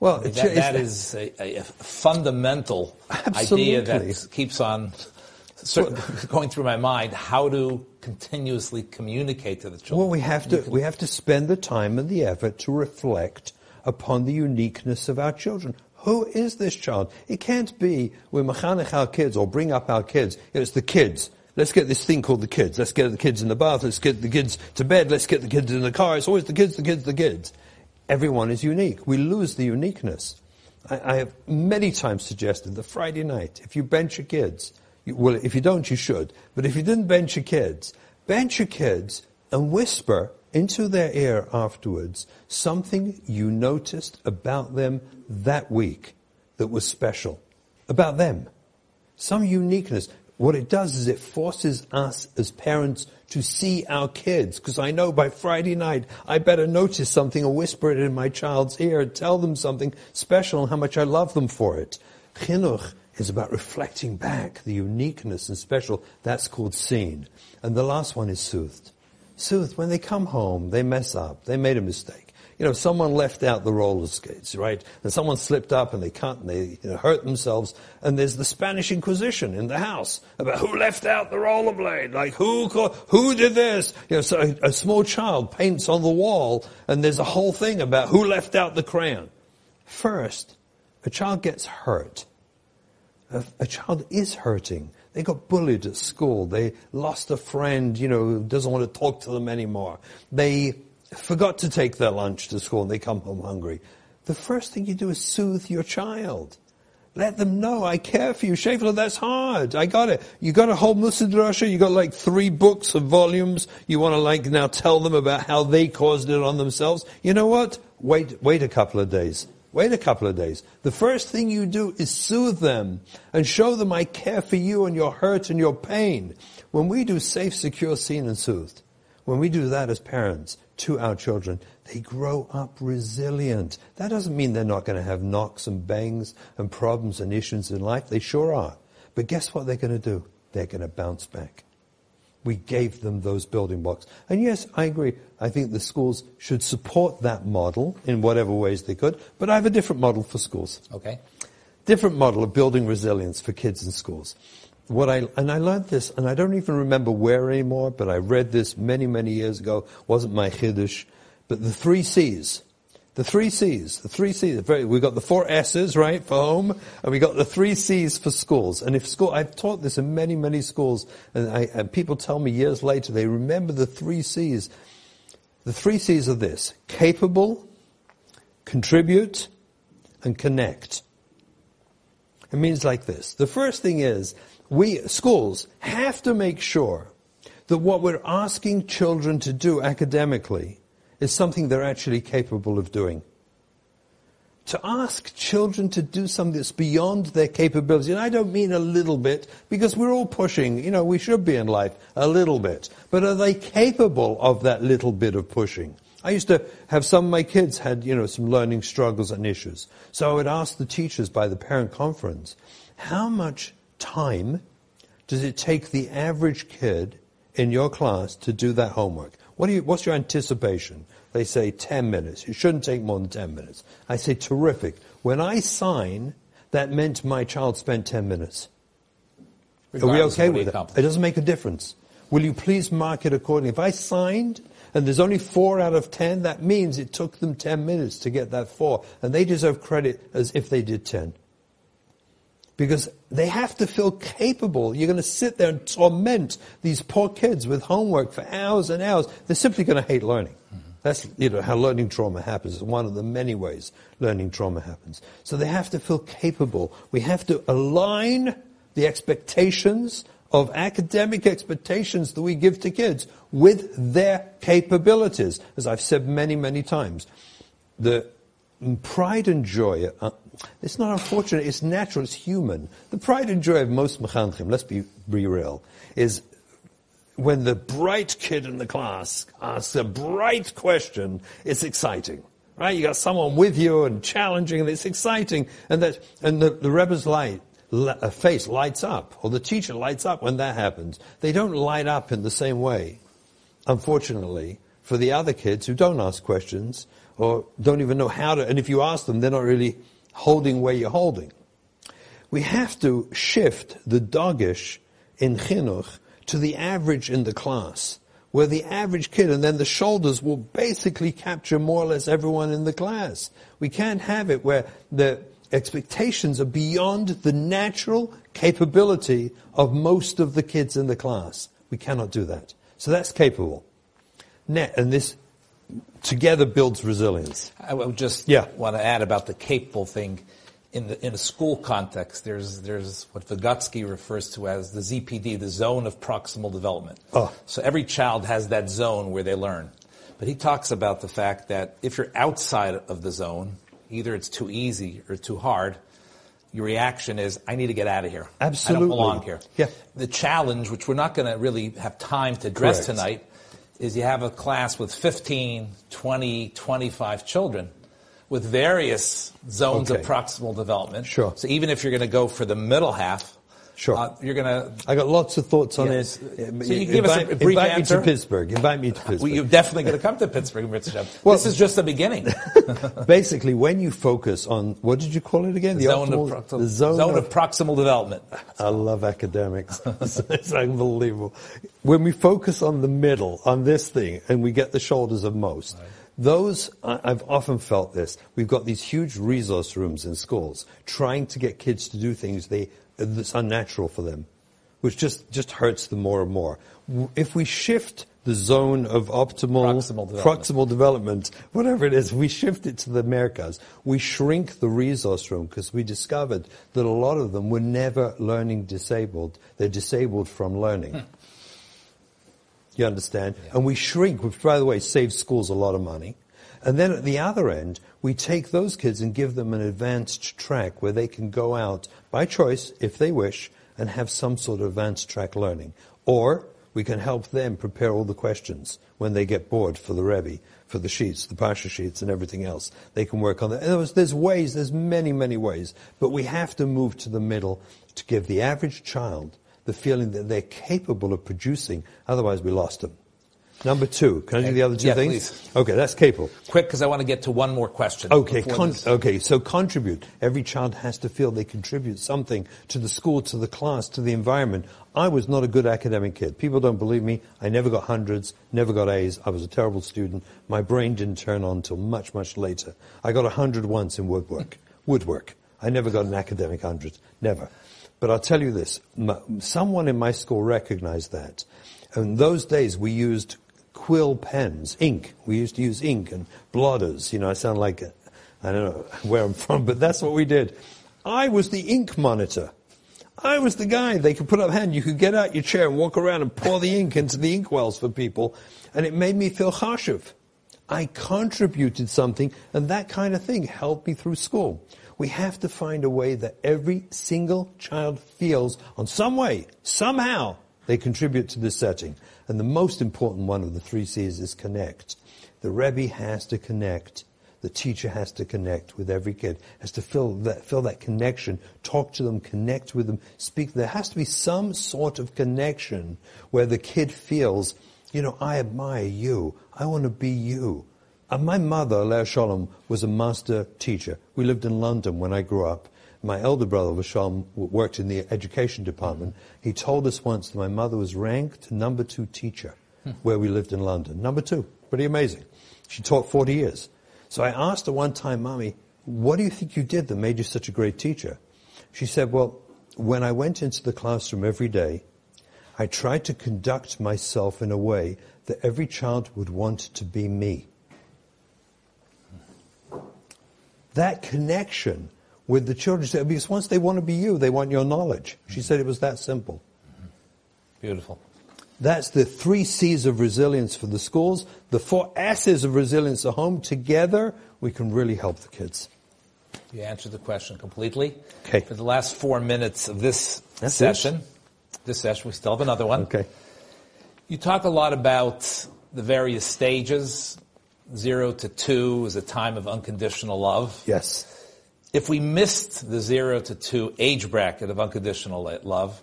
[0.00, 3.78] Well, that, that is a, a fundamental Absolutely.
[3.78, 4.92] idea that keeps on
[6.28, 7.12] going through my mind.
[7.12, 9.98] How to continuously communicate to the children?
[9.98, 13.52] Well, we have to we have to spend the time and the effort to reflect
[13.84, 15.74] upon the uniqueness of our children.
[15.96, 17.12] Who is this child?
[17.26, 20.38] It can't be we mechanech our kids or bring up our kids.
[20.52, 21.30] It's the kids.
[21.58, 22.78] Let's get this thing called the kids.
[22.78, 23.82] Let's get the kids in the bath.
[23.82, 25.10] Let's get the kids to bed.
[25.10, 26.16] Let's get the kids in the car.
[26.16, 27.52] It's always the kids, the kids, the kids
[28.08, 29.06] everyone is unique.
[29.06, 30.40] We lose the uniqueness.
[30.88, 34.72] I, I have many times suggested that Friday night, if you bench your kids,
[35.04, 37.92] you, well, if you don't, you should, but if you didn't bench your kids,
[38.26, 45.70] bench your kids and whisper into their ear afterwards something you noticed about them that
[45.70, 46.14] week
[46.56, 47.40] that was special.
[47.88, 48.48] About them.
[49.16, 50.08] Some uniqueness.
[50.38, 54.60] What it does is it forces us as parents to see our kids.
[54.60, 58.28] Because I know by Friday night, I better notice something or whisper it in my
[58.28, 61.98] child's ear and tell them something special and how much I love them for it.
[62.36, 66.04] Chinuch is about reflecting back the uniqueness and special.
[66.22, 67.28] That's called seen.
[67.60, 68.92] And the last one is soothed.
[69.36, 69.76] Soothed.
[69.76, 71.46] When they come home, they mess up.
[71.46, 72.27] They made a mistake
[72.58, 74.82] you know, someone left out the roller skates, right?
[75.04, 77.72] And someone slipped up and they cut and they you know, hurt themselves.
[78.02, 82.34] And there's the Spanish Inquisition in the house about who left out the rollerblade, like
[82.34, 83.94] who who did this?
[84.08, 87.52] You know, so a, a small child paints on the wall, and there's a whole
[87.52, 89.30] thing about who left out the crayon.
[89.84, 90.56] First,
[91.04, 92.26] a child gets hurt.
[93.30, 94.90] A, a child is hurting.
[95.12, 96.46] They got bullied at school.
[96.46, 100.00] They lost a friend, you know, who doesn't want to talk to them anymore.
[100.32, 100.74] They
[101.16, 103.80] forgot to take their lunch to school and they come home hungry.
[104.26, 106.58] The first thing you do is soothe your child.
[107.14, 108.52] Let them know I care for you.
[108.52, 109.74] Shafla, that's hard.
[109.74, 110.22] I got it.
[110.38, 111.68] You got a whole mussar drasha.
[111.68, 113.66] You got like three books of volumes.
[113.86, 117.04] You want to like now tell them about how they caused it on themselves.
[117.22, 117.78] You know what?
[117.98, 119.48] Wait, wait a couple of days.
[119.72, 120.62] Wait a couple of days.
[120.82, 123.00] The first thing you do is soothe them
[123.32, 126.34] and show them I care for you and your hurt and your pain.
[126.70, 128.82] When we do safe, secure, seen, and soothed,
[129.24, 131.60] when we do that as parents, to our children,
[131.92, 133.78] they grow up resilient.
[133.96, 137.70] That doesn't mean they're not going to have knocks and bangs and problems and issues
[137.70, 138.08] in life.
[138.08, 138.76] They sure are.
[139.14, 140.24] But guess what they're going to do?
[140.52, 141.64] They're going to bounce back.
[142.44, 144.06] We gave them those building blocks.
[144.28, 145.14] And yes, I agree.
[145.40, 149.20] I think the schools should support that model in whatever ways they could.
[149.38, 150.80] But I have a different model for schools.
[150.92, 151.18] Okay.
[151.84, 154.36] Different model of building resilience for kids in schools
[154.88, 158.16] what I and I learned this, and I don't even remember where anymore, but I
[158.16, 159.86] read this many, many years ago.
[160.06, 161.04] wasn't my chiddush,
[161.46, 162.62] but the three C's,
[163.14, 164.62] the three C's, the three C's.
[164.66, 168.30] We got the four S's right for home, and we got the three C's for
[168.30, 168.82] schools.
[168.82, 172.38] And if school, I've taught this in many, many schools, and, I, and people tell
[172.38, 174.70] me years later they remember the three C's.
[175.64, 177.68] The three C's are this: capable,
[178.64, 179.48] contribute,
[180.24, 181.02] and connect.
[182.50, 183.34] It means like this.
[183.34, 184.34] The first thing is
[184.70, 187.08] we, schools, have to make sure
[187.68, 190.78] that what we're asking children to do academically
[191.20, 193.22] is something they're actually capable of doing.
[194.66, 198.78] To ask children to do something that's beyond their capability, and I don't mean a
[198.78, 202.58] little bit, because we're all pushing, you know, we should be in life a little
[202.58, 202.90] bit.
[203.10, 205.96] But are they capable of that little bit of pushing?
[206.22, 209.46] I used to have some of my kids had, you know, some learning struggles and
[209.46, 209.88] issues.
[210.12, 212.54] So I would ask the teachers by the parent conference,
[212.96, 214.62] how much time
[215.28, 217.18] does it take the average kid
[217.54, 219.34] in your class to do that homework?
[219.56, 221.04] What do you, what's your anticipation?
[221.32, 222.44] They say 10 minutes.
[222.44, 223.84] It shouldn't take more than 10 minutes.
[224.08, 224.96] I say, terrific.
[225.22, 226.34] When I sign,
[226.70, 228.68] that meant my child spent 10 minutes.
[230.00, 230.74] Are we okay with it?
[230.96, 231.94] It doesn't make a difference.
[232.30, 233.70] Will you please mark it accordingly?
[233.70, 234.60] If I signed
[234.94, 238.30] and there's only four out of 10, that means it took them 10 minutes to
[238.30, 239.04] get that four.
[239.20, 241.34] And they deserve credit as if they did 10
[242.78, 244.94] because they have to feel capable.
[244.94, 249.02] You're going to sit there and torment these poor kids with homework for hours and
[249.02, 249.26] hours.
[249.46, 250.54] They're simply going to hate learning.
[251.02, 252.74] That's you know how learning trauma happens.
[252.74, 255.20] It's one of the many ways learning trauma happens.
[255.44, 256.92] So they have to feel capable.
[257.12, 258.54] We have to align
[258.94, 265.60] the expectations of academic expectations that we give to kids with their capabilities.
[265.76, 267.26] As I've said many, many times,
[267.98, 268.26] the
[269.02, 270.30] pride and joy, uh,
[270.82, 272.88] it's not unfortunate, it's natural, it's human.
[273.10, 275.82] The pride and joy of most mechanchim, let's be, be real,
[276.16, 276.42] is
[277.36, 282.42] when the bright kid in the class asks a bright question, it's exciting.
[282.76, 282.96] Right?
[282.96, 285.66] You got someone with you and challenging, and it's exciting.
[285.88, 289.94] And that, and the, the Rebbe's light, li- uh, face lights up, or the teacher
[289.94, 291.18] lights up when that happens.
[291.40, 293.18] They don't light up in the same way,
[293.86, 298.66] unfortunately, for the other kids who don't ask questions or don't even know how to,
[298.66, 299.96] and if you ask them, they're not really
[300.38, 301.52] holding where you're holding.
[302.48, 304.98] We have to shift the dagesh
[305.38, 308.20] in chinuch to the average in the class,
[308.52, 312.72] where the average kid and then the shoulders will basically capture more or less everyone
[312.72, 313.50] in the class.
[313.80, 320.54] We can't have it where the expectations are beyond the natural capability of most of
[320.54, 321.68] the kids in the class.
[321.90, 322.74] We cannot do that.
[322.96, 323.84] So that's capable.
[324.68, 325.36] Net, and this
[326.22, 327.72] together builds resilience.
[327.80, 328.66] I would just Yeah.
[328.76, 330.40] want to add about the capable thing.
[330.90, 335.58] In, the, in a school context, there's, there's what Vygotsky refers to as the ZPD,
[335.60, 337.20] the zone of proximal development.
[337.34, 337.52] Oh.
[337.66, 339.90] So every child has that zone where they learn.
[340.38, 343.76] But he talks about the fact that if you're outside of the zone,
[344.08, 345.96] either it's too easy or too hard,
[346.72, 348.48] your reaction is, I need to get out of here.
[348.60, 348.96] Absolutely.
[348.96, 349.60] I don't belong here.
[349.76, 349.86] Yeah.
[350.16, 353.18] The challenge, which we're not going to really have time to address Correct.
[353.18, 353.44] tonight,
[353.98, 357.90] is you have a class with 15, 20, 25 children
[358.48, 360.20] with various zones Okay.
[360.20, 361.26] of proximal development.
[361.26, 361.52] Sure.
[361.56, 363.57] So even if you're going to go for the middle half,
[363.98, 364.16] Sure.
[364.16, 364.92] uh, you're going to.
[365.08, 366.22] I got lots of thoughts on it.
[366.22, 368.18] So you give us a invite, brief invite answer?
[368.18, 368.72] me to Pittsburgh.
[368.72, 369.40] Invite me to Pittsburgh.
[369.42, 371.26] Well, you're definitely going to come to Pittsburgh, Mr.
[371.44, 372.46] Well- this is just the beginning.
[373.26, 375.98] Basically, when you focus on what did you call it again?
[375.98, 378.44] The, zone, optimal- of, proximal, the zone, zone of, of proximal development.
[378.78, 380.00] I love academics.
[380.06, 381.52] it's, unbelievable.
[382.02, 385.56] When we focus on the middle, on this thing, and we get the shoulders of
[385.56, 385.98] most,
[386.38, 391.46] those, I- I've often felt this, we've got these huge resource rooms in schools trying
[391.48, 394.46] to get kids to do things they, that's unnatural for them,
[395.00, 396.78] which just, just hurts them more and more.
[397.36, 400.44] If we shift the zone of optimal, Proximal development.
[400.44, 403.78] proximal development, whatever it is, we shift it to the Americas.
[404.04, 408.34] We shrink the resource room because we discovered that a lot of them were never
[408.38, 409.58] learning disabled.
[409.76, 411.12] They're disabled from learning.
[411.14, 411.26] Hmm.
[412.96, 413.54] You understand?
[413.72, 416.36] And we shrink, which by the way saves schools a lot of money.
[416.82, 420.58] And then at the other end, we take those kids and give them an advanced
[420.58, 424.80] track where they can go out by choice, if they wish, and have some sort
[424.80, 425.92] of advanced track learning.
[426.26, 430.22] Or we can help them prepare all the questions when they get bored for the
[430.22, 432.90] Rebbe, for the sheets, the Parsha sheets and everything else.
[433.14, 433.82] They can work on that.
[433.82, 435.94] Words, there's ways, there's many, many ways.
[436.18, 437.80] But we have to move to the middle
[438.14, 442.04] to give the average child the feeling that they're capable of producing.
[442.26, 443.16] Otherwise, we lost them.
[443.84, 445.50] Number two, can I do the other two Yeah, things?
[445.50, 445.76] please.
[445.76, 446.50] Okay, that's capable.
[446.68, 448.32] Quick, because I want to get to one more question.
[448.32, 450.26] Okay, con- okay, so contribute.
[450.42, 454.20] Every child has to feel they contribute something to the school, to the class, to
[454.20, 454.86] the environment.
[455.14, 456.58] I was not a good academic kid.
[456.58, 457.40] People don't believe me.
[457.60, 459.38] I never got hundreds, never got A's.
[459.46, 460.42] I was a terrible student.
[460.68, 462.96] My brain didn't turn on until much, much later.
[463.22, 464.78] I got a hundred once in woodwork.
[465.06, 465.54] Woodwork.
[465.80, 467.16] I never got an academic hundred.
[467.40, 467.70] Never.
[468.18, 468.98] But I'll tell you this.
[469.60, 471.64] Someone in my school recognized that.
[472.16, 473.56] In those days, we used
[474.08, 475.34] quill pens, ink.
[475.44, 477.30] We used to use ink and blotters.
[477.30, 478.02] You know, I sound like,
[478.62, 480.74] I don't know where I'm from, but that's what we did.
[481.26, 482.70] I was the ink monitor.
[483.44, 484.16] I was the guy.
[484.16, 484.94] They could put up hand.
[484.94, 487.54] You could get out your chair and walk around and pour the ink into the
[487.54, 488.54] ink wells for people.
[488.94, 490.32] And it made me feel chashuv.
[490.88, 494.82] I contributed something, and that kind of thing helped me through school.
[495.18, 500.56] We have to find a way that every single child feels on some way, somehow,
[500.88, 502.16] they contribute to this setting.
[502.48, 505.16] And the most important one of the three C's is connect.
[505.60, 507.24] The Rebbe has to connect.
[507.60, 511.58] The teacher has to connect with every kid, has to feel that, feel that connection,
[511.82, 513.74] talk to them, connect with them, speak.
[513.74, 516.16] There has to be some sort of connection
[516.52, 517.74] where the kid feels,
[518.12, 519.56] you know, I admire you.
[519.74, 520.86] I want to be you.
[521.28, 524.18] And my mother, Leah Shalom, was a master teacher.
[524.36, 525.90] We lived in London when I grew up.
[526.22, 529.36] My elder brother, Vasham, worked in the education department.
[529.60, 533.10] He told us once that my mother was ranked number two teacher hmm.
[533.22, 534.20] where we lived in London.
[534.20, 534.66] Number two.
[534.88, 535.44] Pretty amazing.
[535.88, 536.88] She taught 40 years.
[537.28, 540.38] So I asked her one time, Mommy, what do you think you did that made
[540.38, 541.38] you such a great teacher?
[541.92, 542.58] She said, Well,
[542.96, 545.04] when I went into the classroom every day,
[545.78, 548.16] I tried to conduct myself in a way
[548.46, 550.68] that every child would want to be me.
[553.94, 555.10] That connection
[555.48, 558.36] with the children, because once they want to be you, they want your knowledge.
[558.48, 559.60] She said it was that simple.
[560.80, 561.18] Beautiful.
[561.80, 564.46] That's the three C's of resilience for the schools.
[564.70, 566.60] The four S's of resilience at home.
[566.60, 568.88] Together, we can really help the kids.
[569.72, 571.14] You answered the question completely.
[571.46, 571.60] Okay.
[571.60, 574.78] For the last four minutes of this That's session, it?
[574.84, 576.02] this session, we still have another one.
[576.02, 576.26] Okay.
[577.28, 580.36] You talk a lot about the various stages.
[580.94, 583.82] Zero to two is a time of unconditional love.
[583.86, 584.37] Yes.
[584.92, 589.02] If we missed the zero to two age bracket of unconditional love,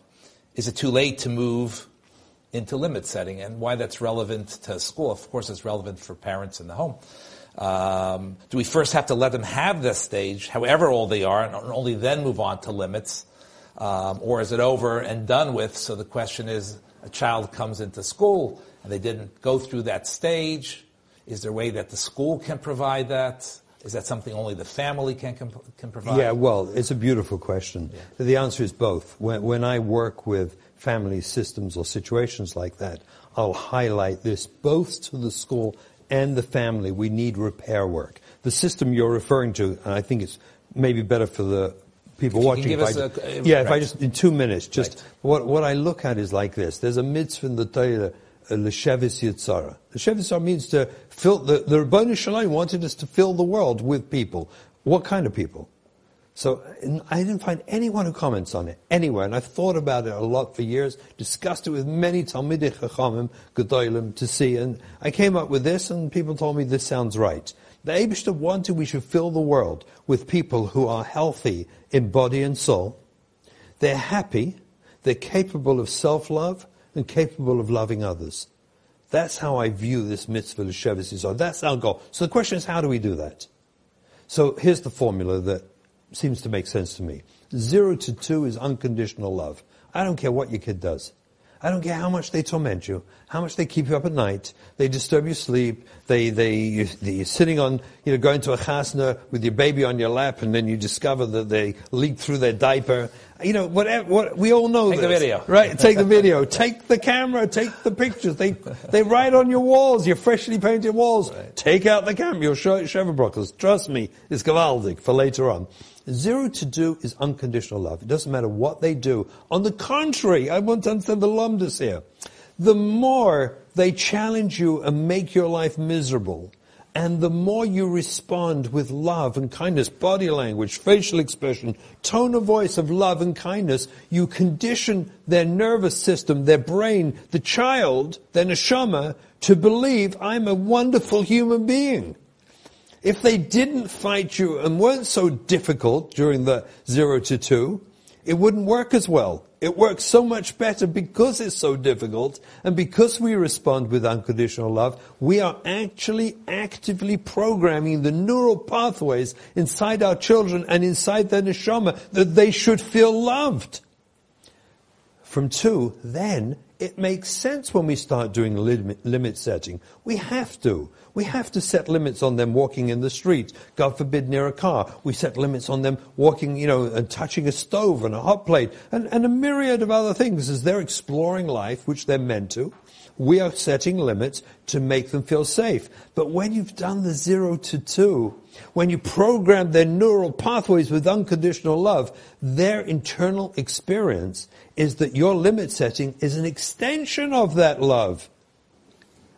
[0.56, 1.86] is it too late to move
[2.52, 5.12] into limit setting and why that's relevant to school?
[5.12, 6.96] Of course, it's relevant for parents in the home.
[7.58, 11.44] Um, do we first have to let them have this stage, however old they are,
[11.44, 13.26] and only then move on to limits?
[13.78, 15.78] Um, or is it over and done with?
[15.78, 20.08] So the question is, a child comes into school and they didn't go through that
[20.08, 20.84] stage.
[21.28, 23.60] Is there a way that the school can provide that?
[23.86, 25.36] Is that something only the family can,
[25.78, 26.18] can provide?
[26.18, 27.92] Yeah, well, it's a beautiful question.
[27.94, 28.26] Yeah.
[28.26, 29.16] The answer is both.
[29.20, 33.02] When, when I work with family systems or situations like that,
[33.38, 35.76] I'll highlight this both to the school
[36.10, 36.92] and the family.
[36.92, 38.20] We need repair work.
[38.42, 40.40] The system you're referring to, and I think it's
[40.74, 41.76] maybe better for the
[42.18, 42.82] people if watching.
[42.82, 43.66] Uh, if I, a, yeah, right.
[43.66, 45.04] if I just in two minutes, just right.
[45.22, 46.80] what what I look at is like this.
[46.80, 48.14] There's a mitzvah in the Torah
[48.50, 49.78] L'Shevis Yitzara.
[49.94, 54.10] L'Shevis Yitzara means to fill, the, the Rabbanu wanted us to fill the world with
[54.10, 54.50] people.
[54.84, 55.70] What kind of people?
[56.38, 56.62] So
[57.10, 60.20] I didn't find anyone who comments on it anywhere, and I've thought about it a
[60.20, 65.38] lot for years, discussed it with many Talmidei Chachamim, Gedolim, to see, and I came
[65.38, 67.54] up with this, and people told me this sounds right.
[67.86, 72.44] The Aibeshter wanted we should fill the world with people who are healthy in body
[72.44, 73.00] and soul.
[73.80, 74.58] They're happy,
[75.04, 78.48] they're capable of self-love, and capable of loving others.
[79.12, 81.38] That's how I view this mitzvah L'Shevis Yitzara.
[81.38, 82.02] That's our goal.
[82.12, 83.48] So the question is, how do we do that?
[84.28, 85.64] So here's the formula that
[86.12, 87.22] seems to make sense to me.
[87.56, 89.64] Zero to two is unconditional love.
[89.94, 91.14] I don't care what your kid does.
[91.62, 94.12] I don't care how much they torment you, how much they keep you up at
[94.12, 98.54] night, they disturb your sleep, they, they, you, you're sitting on, you know, going to
[98.54, 102.18] a chasna with your baby on your lap and then you discover that they leak
[102.18, 103.10] through their diaper.
[103.44, 105.10] You know, whatever, what, we all know Take this.
[105.10, 105.44] the video.
[105.48, 106.46] Right, take the video.
[106.64, 108.36] take the camera, take the pictures.
[108.36, 108.52] They,
[108.92, 111.34] they write on your walls, your freshly painted walls.
[111.34, 111.56] Right.
[111.56, 112.86] Take out the camera, you'll show.
[112.86, 115.68] Trust me, it's gewaldig for later on.
[116.10, 118.04] Zero to do is unconditional love.
[118.04, 119.28] It doesn't matter what they do.
[119.50, 122.04] On the contrary, I want to understand the lumdus here.
[122.60, 126.52] The more they challenge you and make your life miserable,
[126.94, 132.44] and the more you respond with love and kindness, body language, facial expression, tone of
[132.44, 138.46] voice of love and kindness, you condition their nervous system, their brain, the child, their
[138.46, 142.16] neshama, to believe I'm a wonderful human being.
[143.06, 147.86] If they didn't fight you and weren't so difficult during the zero to two,
[148.26, 149.46] it wouldn't work as well.
[149.62, 154.72] It works so much better because it's so difficult and because we respond with unconditional
[154.72, 161.44] love, we are actually actively programming the neural pathways inside our children and inside their
[161.44, 163.82] neshama that they should feel loved.
[165.22, 169.80] From two, then it makes sense when we start doing limit, limit, setting.
[170.04, 170.92] We have to.
[171.14, 173.54] We have to set limits on them walking in the street.
[173.76, 174.94] God forbid near a car.
[175.04, 178.46] We set limits on them walking, you know, and touching a stove and a hot
[178.46, 182.52] plate and, and a myriad of other things as they're exploring life, which they're meant
[182.52, 182.74] to.
[183.18, 185.90] We are setting limits to make them feel safe.
[186.16, 188.40] But when you've done the zero to two,
[188.74, 195.34] when you program their neural pathways with unconditional love, their internal experience is that your
[195.34, 198.30] limit setting is an extension of that love.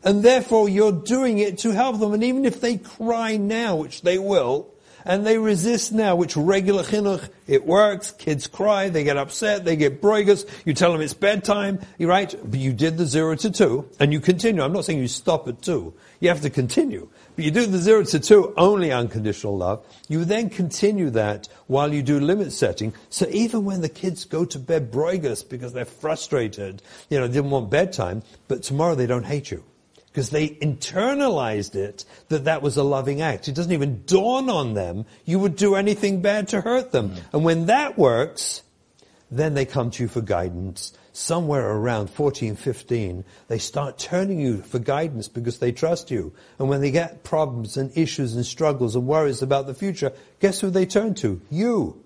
[0.03, 2.13] And therefore you're doing it to help them.
[2.13, 4.69] And even if they cry now, which they will,
[5.07, 9.77] And they resist now, which regular chinuch, it works, kids cry, they get upset, they
[9.77, 12.35] get broigus, you tell them it's bedtime, you right?
[12.43, 14.61] But you did the zero to two, and you continue.
[14.61, 15.93] I'm not saying you stop at two.
[16.19, 17.07] You have to continue.
[17.37, 19.85] But you do the zero to two, only unconditional love.
[20.09, 22.93] You then continue that while you do limit setting.
[23.09, 27.35] So even when the kids go to bed broigus because they're frustrated, you know, they
[27.35, 29.63] didn't want bedtime, but tomorrow they don't hate you
[30.17, 33.47] because they internalized it that that was a loving act.
[33.47, 37.11] It doesn't even dawn on them you would do anything bad to hurt them.
[37.11, 37.21] Mm.
[37.33, 38.63] And when that works,
[39.29, 40.91] then they come to you for guidance.
[41.13, 46.33] Somewhere around 14, 15, they start turning you for guidance because they trust you.
[46.57, 50.59] And when they get problems and issues and struggles and worries about the future, guess
[50.59, 51.39] who they turn to?
[51.51, 52.03] You.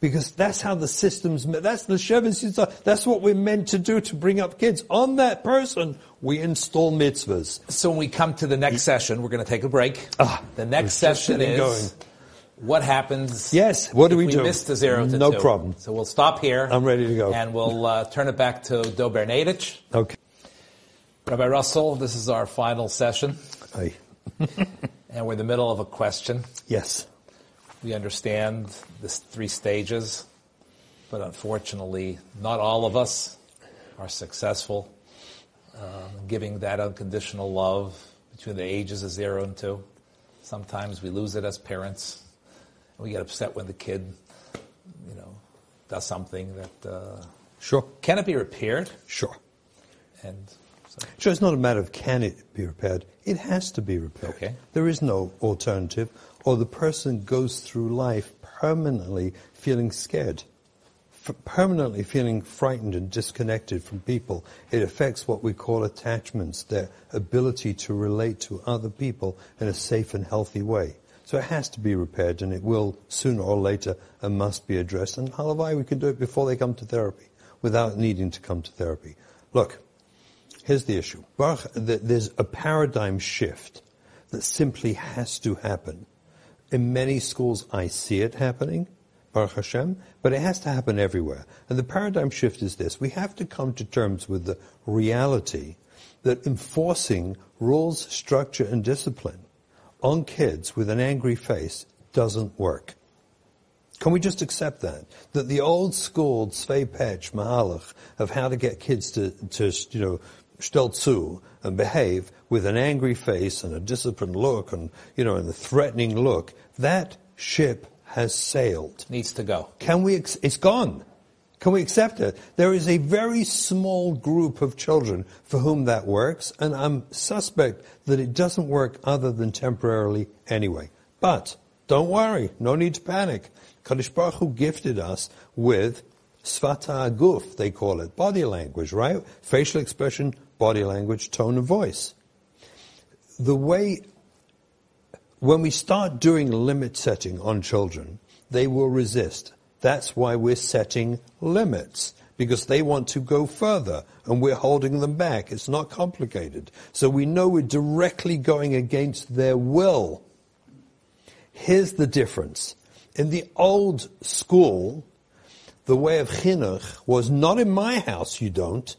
[0.00, 4.14] Because that's how the system's, that's the Shevet That's what we're meant to do to
[4.14, 4.82] bring up kids.
[4.88, 7.70] On that person, we install mitzvahs.
[7.70, 10.08] So when we come to the next session, we're going to take a break.
[10.18, 12.08] Ah, the next session is going.
[12.66, 13.52] what happens.
[13.52, 14.42] Yes, what do we, we do?
[14.42, 15.38] miss the zero to no two.
[15.38, 15.74] problem.
[15.76, 16.66] So we'll stop here.
[16.70, 17.34] I'm ready to go.
[17.34, 19.80] And we'll uh, turn it back to Do Bernadich.
[19.92, 20.16] Okay.
[21.26, 23.36] Rabbi Russell, this is our final session.
[23.76, 23.94] Aye.
[25.10, 26.44] and we're in the middle of a question.
[26.66, 27.06] Yes.
[27.82, 30.24] We understand the three stages,
[31.10, 33.38] but unfortunately, not all of us
[33.98, 34.92] are successful
[35.80, 37.98] um, giving that unconditional love
[38.36, 39.82] between the ages of zero and two.
[40.42, 42.22] Sometimes we lose it as parents.
[42.98, 44.12] And we get upset when the kid,
[45.08, 45.34] you know,
[45.88, 46.90] does something that.
[46.90, 47.22] Uh,
[47.60, 47.84] sure.
[48.02, 48.90] Can it be repaired?
[49.06, 49.36] Sure.
[50.22, 50.52] And
[50.90, 51.06] so.
[51.18, 53.04] Sure, it's not a matter of can it be repaired.
[53.24, 54.34] It has to be repaired.
[54.34, 54.54] Okay.
[54.72, 56.10] There is no alternative
[56.44, 60.42] or the person goes through life permanently feeling scared,
[61.44, 64.44] permanently feeling frightened and disconnected from people.
[64.72, 69.74] It affects what we call attachments, their ability to relate to other people in a
[69.74, 70.96] safe and healthy way.
[71.24, 74.78] So it has to be repaired and it will sooner or later and must be
[74.78, 75.18] addressed.
[75.18, 77.26] And halavai, we can do it before they come to therapy
[77.62, 79.14] without needing to come to therapy.
[79.52, 79.78] Look,
[80.64, 81.24] here's the issue.
[81.74, 83.82] There's a paradigm shift
[84.30, 86.06] that simply has to happen
[86.70, 88.88] in many schools, I see it happening,
[89.32, 91.46] Baruch Hashem, but it has to happen everywhere.
[91.68, 93.00] And the paradigm shift is this.
[93.00, 95.76] We have to come to terms with the reality
[96.22, 99.40] that enforcing rules, structure, and discipline
[100.02, 102.94] on kids with an angry face doesn't work.
[103.98, 105.04] Can we just accept that?
[105.32, 110.00] That the old school Tzvei Petch Mahalach of how to get kids to, to you
[110.00, 110.20] know,
[110.60, 115.48] stelzu and behave with an angry face and a disciplined look and, you know, and
[115.48, 119.06] a threatening look, that ship has sailed.
[119.08, 119.70] Needs to go.
[119.78, 121.04] Can we, it's gone.
[121.60, 122.38] Can we accept it?
[122.56, 127.84] There is a very small group of children for whom that works, and I'm suspect
[128.06, 130.90] that it doesn't work other than temporarily anyway.
[131.20, 131.56] But,
[131.86, 133.50] don't worry, no need to panic.
[133.84, 136.02] Kadosh Baruch Hu gifted us with
[136.42, 139.22] svata guf, they call it, body language, right?
[139.42, 142.14] Facial expression, body language, tone of voice.
[143.40, 144.02] The way,
[145.40, 149.52] when we start doing limit setting on children, they will resist.
[149.80, 155.16] That's why we're setting limits because they want to go further and we're holding them
[155.16, 155.50] back.
[155.50, 156.70] It's not complicated.
[156.92, 160.22] So we know we're directly going against their will.
[161.52, 162.76] Here's the difference.
[163.16, 165.04] In the old school,
[165.86, 168.94] the way of chinuch was not in my house, you don't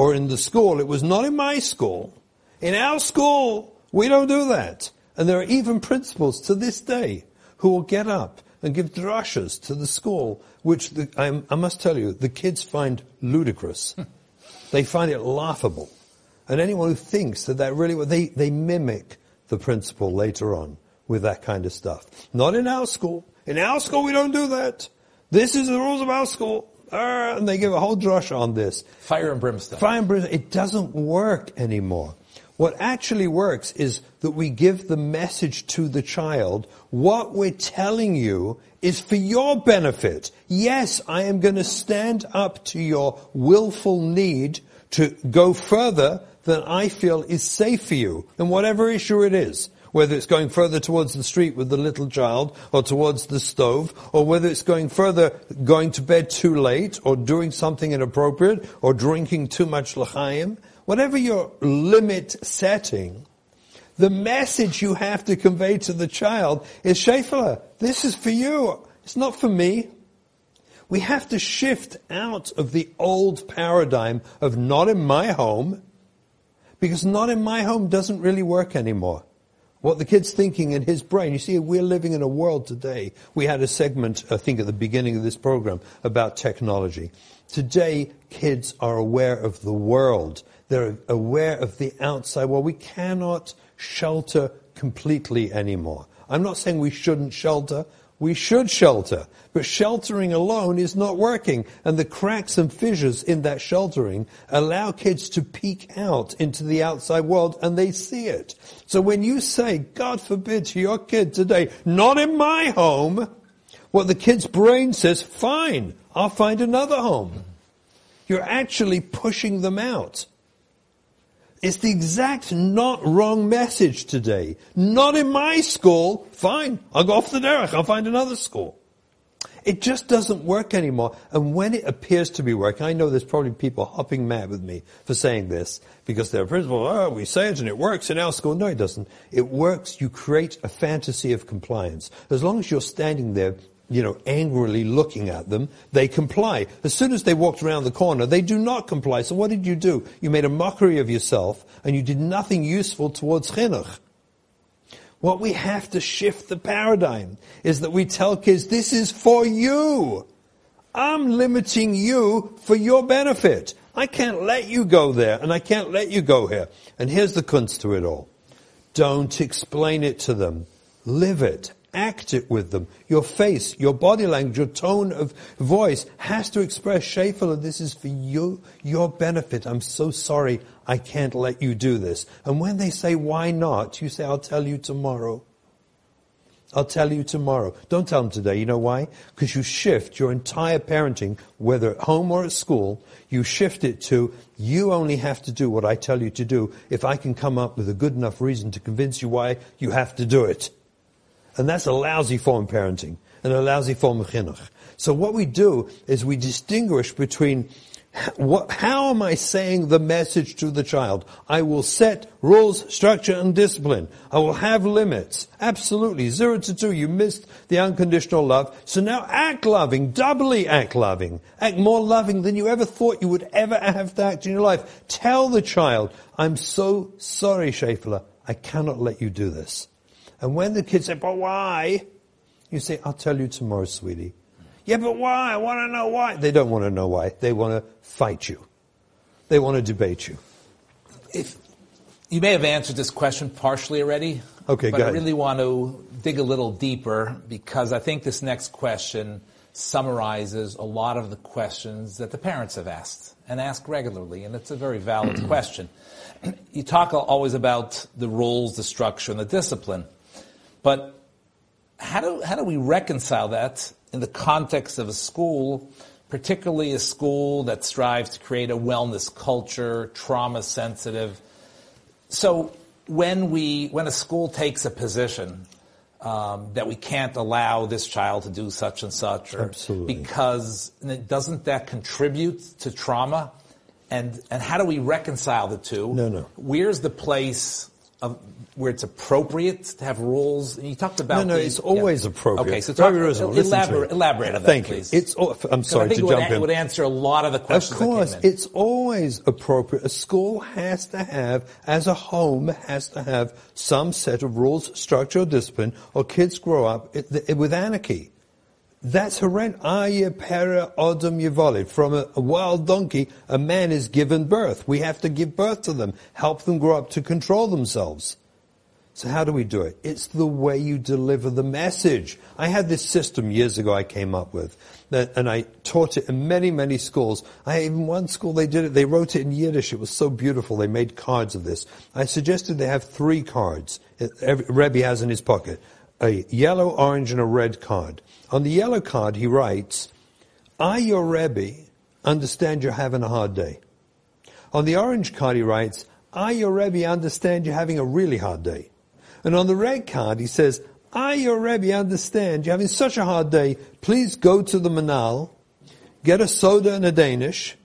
[0.00, 0.80] or in the school.
[0.80, 2.14] It was not in my school.
[2.62, 4.90] In our school, we don't do that.
[5.14, 7.26] And there are even principals to this day
[7.58, 11.82] who will get up and give drashas to the school, which the, I, I must
[11.82, 13.92] tell you, the kids find ludicrous.
[13.92, 14.04] Hmm.
[14.70, 15.90] they find it laughable.
[16.48, 20.78] And anyone who thinks that that really, they, they mimic the principal later on
[21.08, 22.06] with that kind of stuff.
[22.32, 23.26] Not in our school.
[23.44, 24.88] In our school, we don't do that.
[25.30, 28.54] This is the rules of our school uh, and they give a whole drush on
[28.54, 28.82] this.
[29.00, 29.78] Fire and brimstone.
[29.78, 30.32] Fire and brimstone.
[30.32, 32.14] It doesn't work anymore.
[32.56, 36.66] What actually works is that we give the message to the child.
[36.90, 40.30] What we're telling you is for your benefit.
[40.46, 44.60] Yes, I am going to stand up to your willful need
[44.90, 49.70] to go further than I feel is safe for you, and whatever issue it is
[49.92, 53.92] whether it's going further towards the street with the little child or towards the stove,
[54.12, 55.30] or whether it's going further,
[55.64, 61.16] going to bed too late, or doing something inappropriate, or drinking too much l'chaim, whatever
[61.16, 63.26] your limit setting,
[63.98, 68.86] the message you have to convey to the child is, Shefala, this is for you.
[69.04, 69.88] It's not for me.
[70.88, 75.82] We have to shift out of the old paradigm of not in my home,
[76.80, 79.24] because not in my home doesn't really work anymore.
[79.80, 81.32] What the kid's thinking in his brain.
[81.32, 83.12] You see, we're living in a world today.
[83.34, 87.10] We had a segment, I think, at the beginning of this program about technology.
[87.48, 90.42] Today, kids are aware of the world.
[90.68, 92.64] They're aware of the outside world.
[92.64, 96.06] We cannot shelter completely anymore.
[96.28, 97.86] I'm not saying we shouldn't shelter.
[98.20, 99.26] We should shelter.
[99.52, 101.64] But sheltering alone is not working.
[101.84, 106.82] And the cracks and fissures in that sheltering allow kids to peek out into the
[106.82, 108.54] outside world and they see it.
[108.90, 113.32] So when you say, God forbid to your kid today, not in my home,
[113.92, 117.44] what the kid's brain says, fine, I'll find another home.
[118.26, 120.26] You're actually pushing them out.
[121.62, 124.56] It's the exact not wrong message today.
[124.74, 126.26] Not in my school.
[126.32, 126.80] Fine.
[126.92, 127.72] I'll go off the derech.
[127.72, 128.76] I'll find another school.
[129.64, 131.16] It just doesn't work anymore.
[131.30, 134.62] And when it appears to be working, I know there's probably people hopping mad with
[134.62, 138.18] me for saying this because they're principal, oh, we say it and it works in
[138.18, 138.54] our school.
[138.54, 139.08] No, it doesn't.
[139.30, 140.00] It works.
[140.00, 142.10] You create a fantasy of compliance.
[142.30, 143.56] As long as you're standing there
[143.90, 146.68] you know, angrily looking at them, they comply.
[146.84, 149.22] As soon as they walked around the corner, they do not comply.
[149.22, 150.06] So what did you do?
[150.20, 153.98] You made a mockery of yourself and you did nothing useful towards chinuch.
[155.20, 159.44] What we have to shift the paradigm is that we tell kids, this is for
[159.44, 160.26] you.
[160.94, 163.74] I'm limiting you for your benefit.
[163.94, 166.68] I can't let you go there and I can't let you go here.
[166.98, 168.28] And here's the kunst to it all.
[168.94, 170.66] Don't explain it to them.
[171.04, 171.72] Live it.
[171.92, 172.86] Act it with them.
[173.08, 177.94] Your face, your body language, your tone of voice has to express, Shafela, this is
[177.94, 179.66] for you, your benefit.
[179.66, 182.26] I'm so sorry I can't let you do this.
[182.44, 184.00] And when they say, why not?
[184.00, 185.42] You say, I'll tell you tomorrow.
[186.72, 187.74] I'll tell you tomorrow.
[187.88, 188.56] Don't tell them today.
[188.56, 189.08] You know why?
[189.34, 194.00] Because you shift your entire parenting, whether at home or at school, you shift it
[194.02, 197.34] to, you only have to do what I tell you to do if I can
[197.34, 200.44] come up with a good enough reason to convince you why you have to do
[200.44, 200.70] it.
[201.60, 204.70] And that's a lousy form of parenting and a lousy form of chinuch.
[204.96, 207.68] So what we do is we distinguish between
[208.36, 211.26] what, how am I saying the message to the child?
[211.50, 214.08] I will set rules, structure, and discipline.
[214.32, 215.48] I will have limits.
[215.60, 216.30] Absolutely.
[216.30, 216.92] Zero to two.
[216.92, 218.74] You missed the unconditional love.
[218.86, 220.12] So now act loving.
[220.12, 221.42] Doubly act loving.
[221.60, 224.62] Act more loving than you ever thought you would ever have to act in your
[224.62, 225.04] life.
[225.08, 228.24] Tell the child, I'm so sorry, Shafela.
[228.48, 229.88] I cannot let you do this.
[230.40, 232.06] And when the kids say, but why?
[232.70, 234.34] You say, I'll tell you tomorrow, sweetie.
[234.84, 235.52] Yeah, but why?
[235.52, 236.36] I want to know why.
[236.36, 237.32] They don't want to know why.
[237.40, 238.66] They want to fight you.
[239.48, 240.38] They want to debate you.
[241.34, 241.56] If
[242.30, 244.40] you may have answered this question partially already.
[244.68, 248.72] Okay, but I really want to dig a little deeper because I think this next
[248.72, 249.40] question
[249.72, 254.54] summarizes a lot of the questions that the parents have asked and ask regularly, and
[254.54, 255.88] it's a very valid question.
[256.72, 260.04] You talk always about the rules, the structure, and the discipline.
[260.82, 261.14] But
[261.98, 265.90] how do, how do we reconcile that in the context of a school,
[266.28, 271.40] particularly a school that strives to create a wellness culture, trauma sensitive?
[272.28, 272.74] So
[273.06, 275.66] when we, when a school takes a position
[276.20, 280.14] um, that we can't allow this child to do such and such, or Absolutely.
[280.14, 280.90] because
[281.26, 283.52] doesn't that contribute to trauma?
[284.10, 286.12] And and how do we reconcile the two?
[286.12, 286.46] No, no.
[286.56, 287.90] Where's the place
[288.22, 288.38] of
[288.76, 290.78] where it's appropriate to have rules?
[290.78, 292.30] And you talked about No, no, the- it's always yeah.
[292.30, 292.66] appropriate.
[292.68, 293.12] Okay, so talk.
[293.14, 295.12] Elaborate, elaborate on that, Thank please.
[295.12, 295.18] you.
[295.18, 295.34] It's.
[295.70, 296.60] I'm sorry I think to it would, jump a- in.
[296.60, 298.00] would answer a lot of the questions.
[298.00, 298.54] Of course, that came in.
[298.54, 300.04] it's always appropriate.
[300.04, 304.90] A school has to have, as a home, has to have some set of rules,
[304.98, 308.30] structure, or discipline, or kids grow up it- it- with anarchy.
[309.02, 309.80] That's horrendous.
[309.82, 311.88] Aye para odom yivolid.
[311.88, 314.86] From a, wild donkey, a man is given birth.
[314.86, 318.36] We have to give birth to them, help them grow up to control themselves.
[319.14, 319.98] So how do we do it?
[320.02, 322.38] It's the way you deliver the message.
[322.56, 324.76] I had this system years ago I came up with,
[325.10, 327.42] and I taught it in many, many schools.
[327.66, 329.92] I even one school they did it, they wrote it in Yiddish.
[329.92, 330.76] It was so beautiful.
[330.76, 331.86] They made cards of this.
[332.14, 333.98] I suggested they have three cards.
[334.40, 335.82] Every, Rebbe has in his pocket.
[336.20, 338.20] A yellow, orange, and a red card.
[338.50, 340.08] On the yellow card he writes,
[340.78, 341.84] I, your Rebbe,
[342.24, 343.80] understand you're having a hard day.
[344.72, 348.62] On the orange card he writes, I, your Rebbe, understand you're having a really hard
[348.62, 348.90] day.
[349.42, 353.24] And on the red card he says, I, your Rebbe, understand you're having such a
[353.24, 353.76] hard day.
[354.00, 355.50] Please go to the Menahel,
[356.22, 357.76] get a soda and a Danish,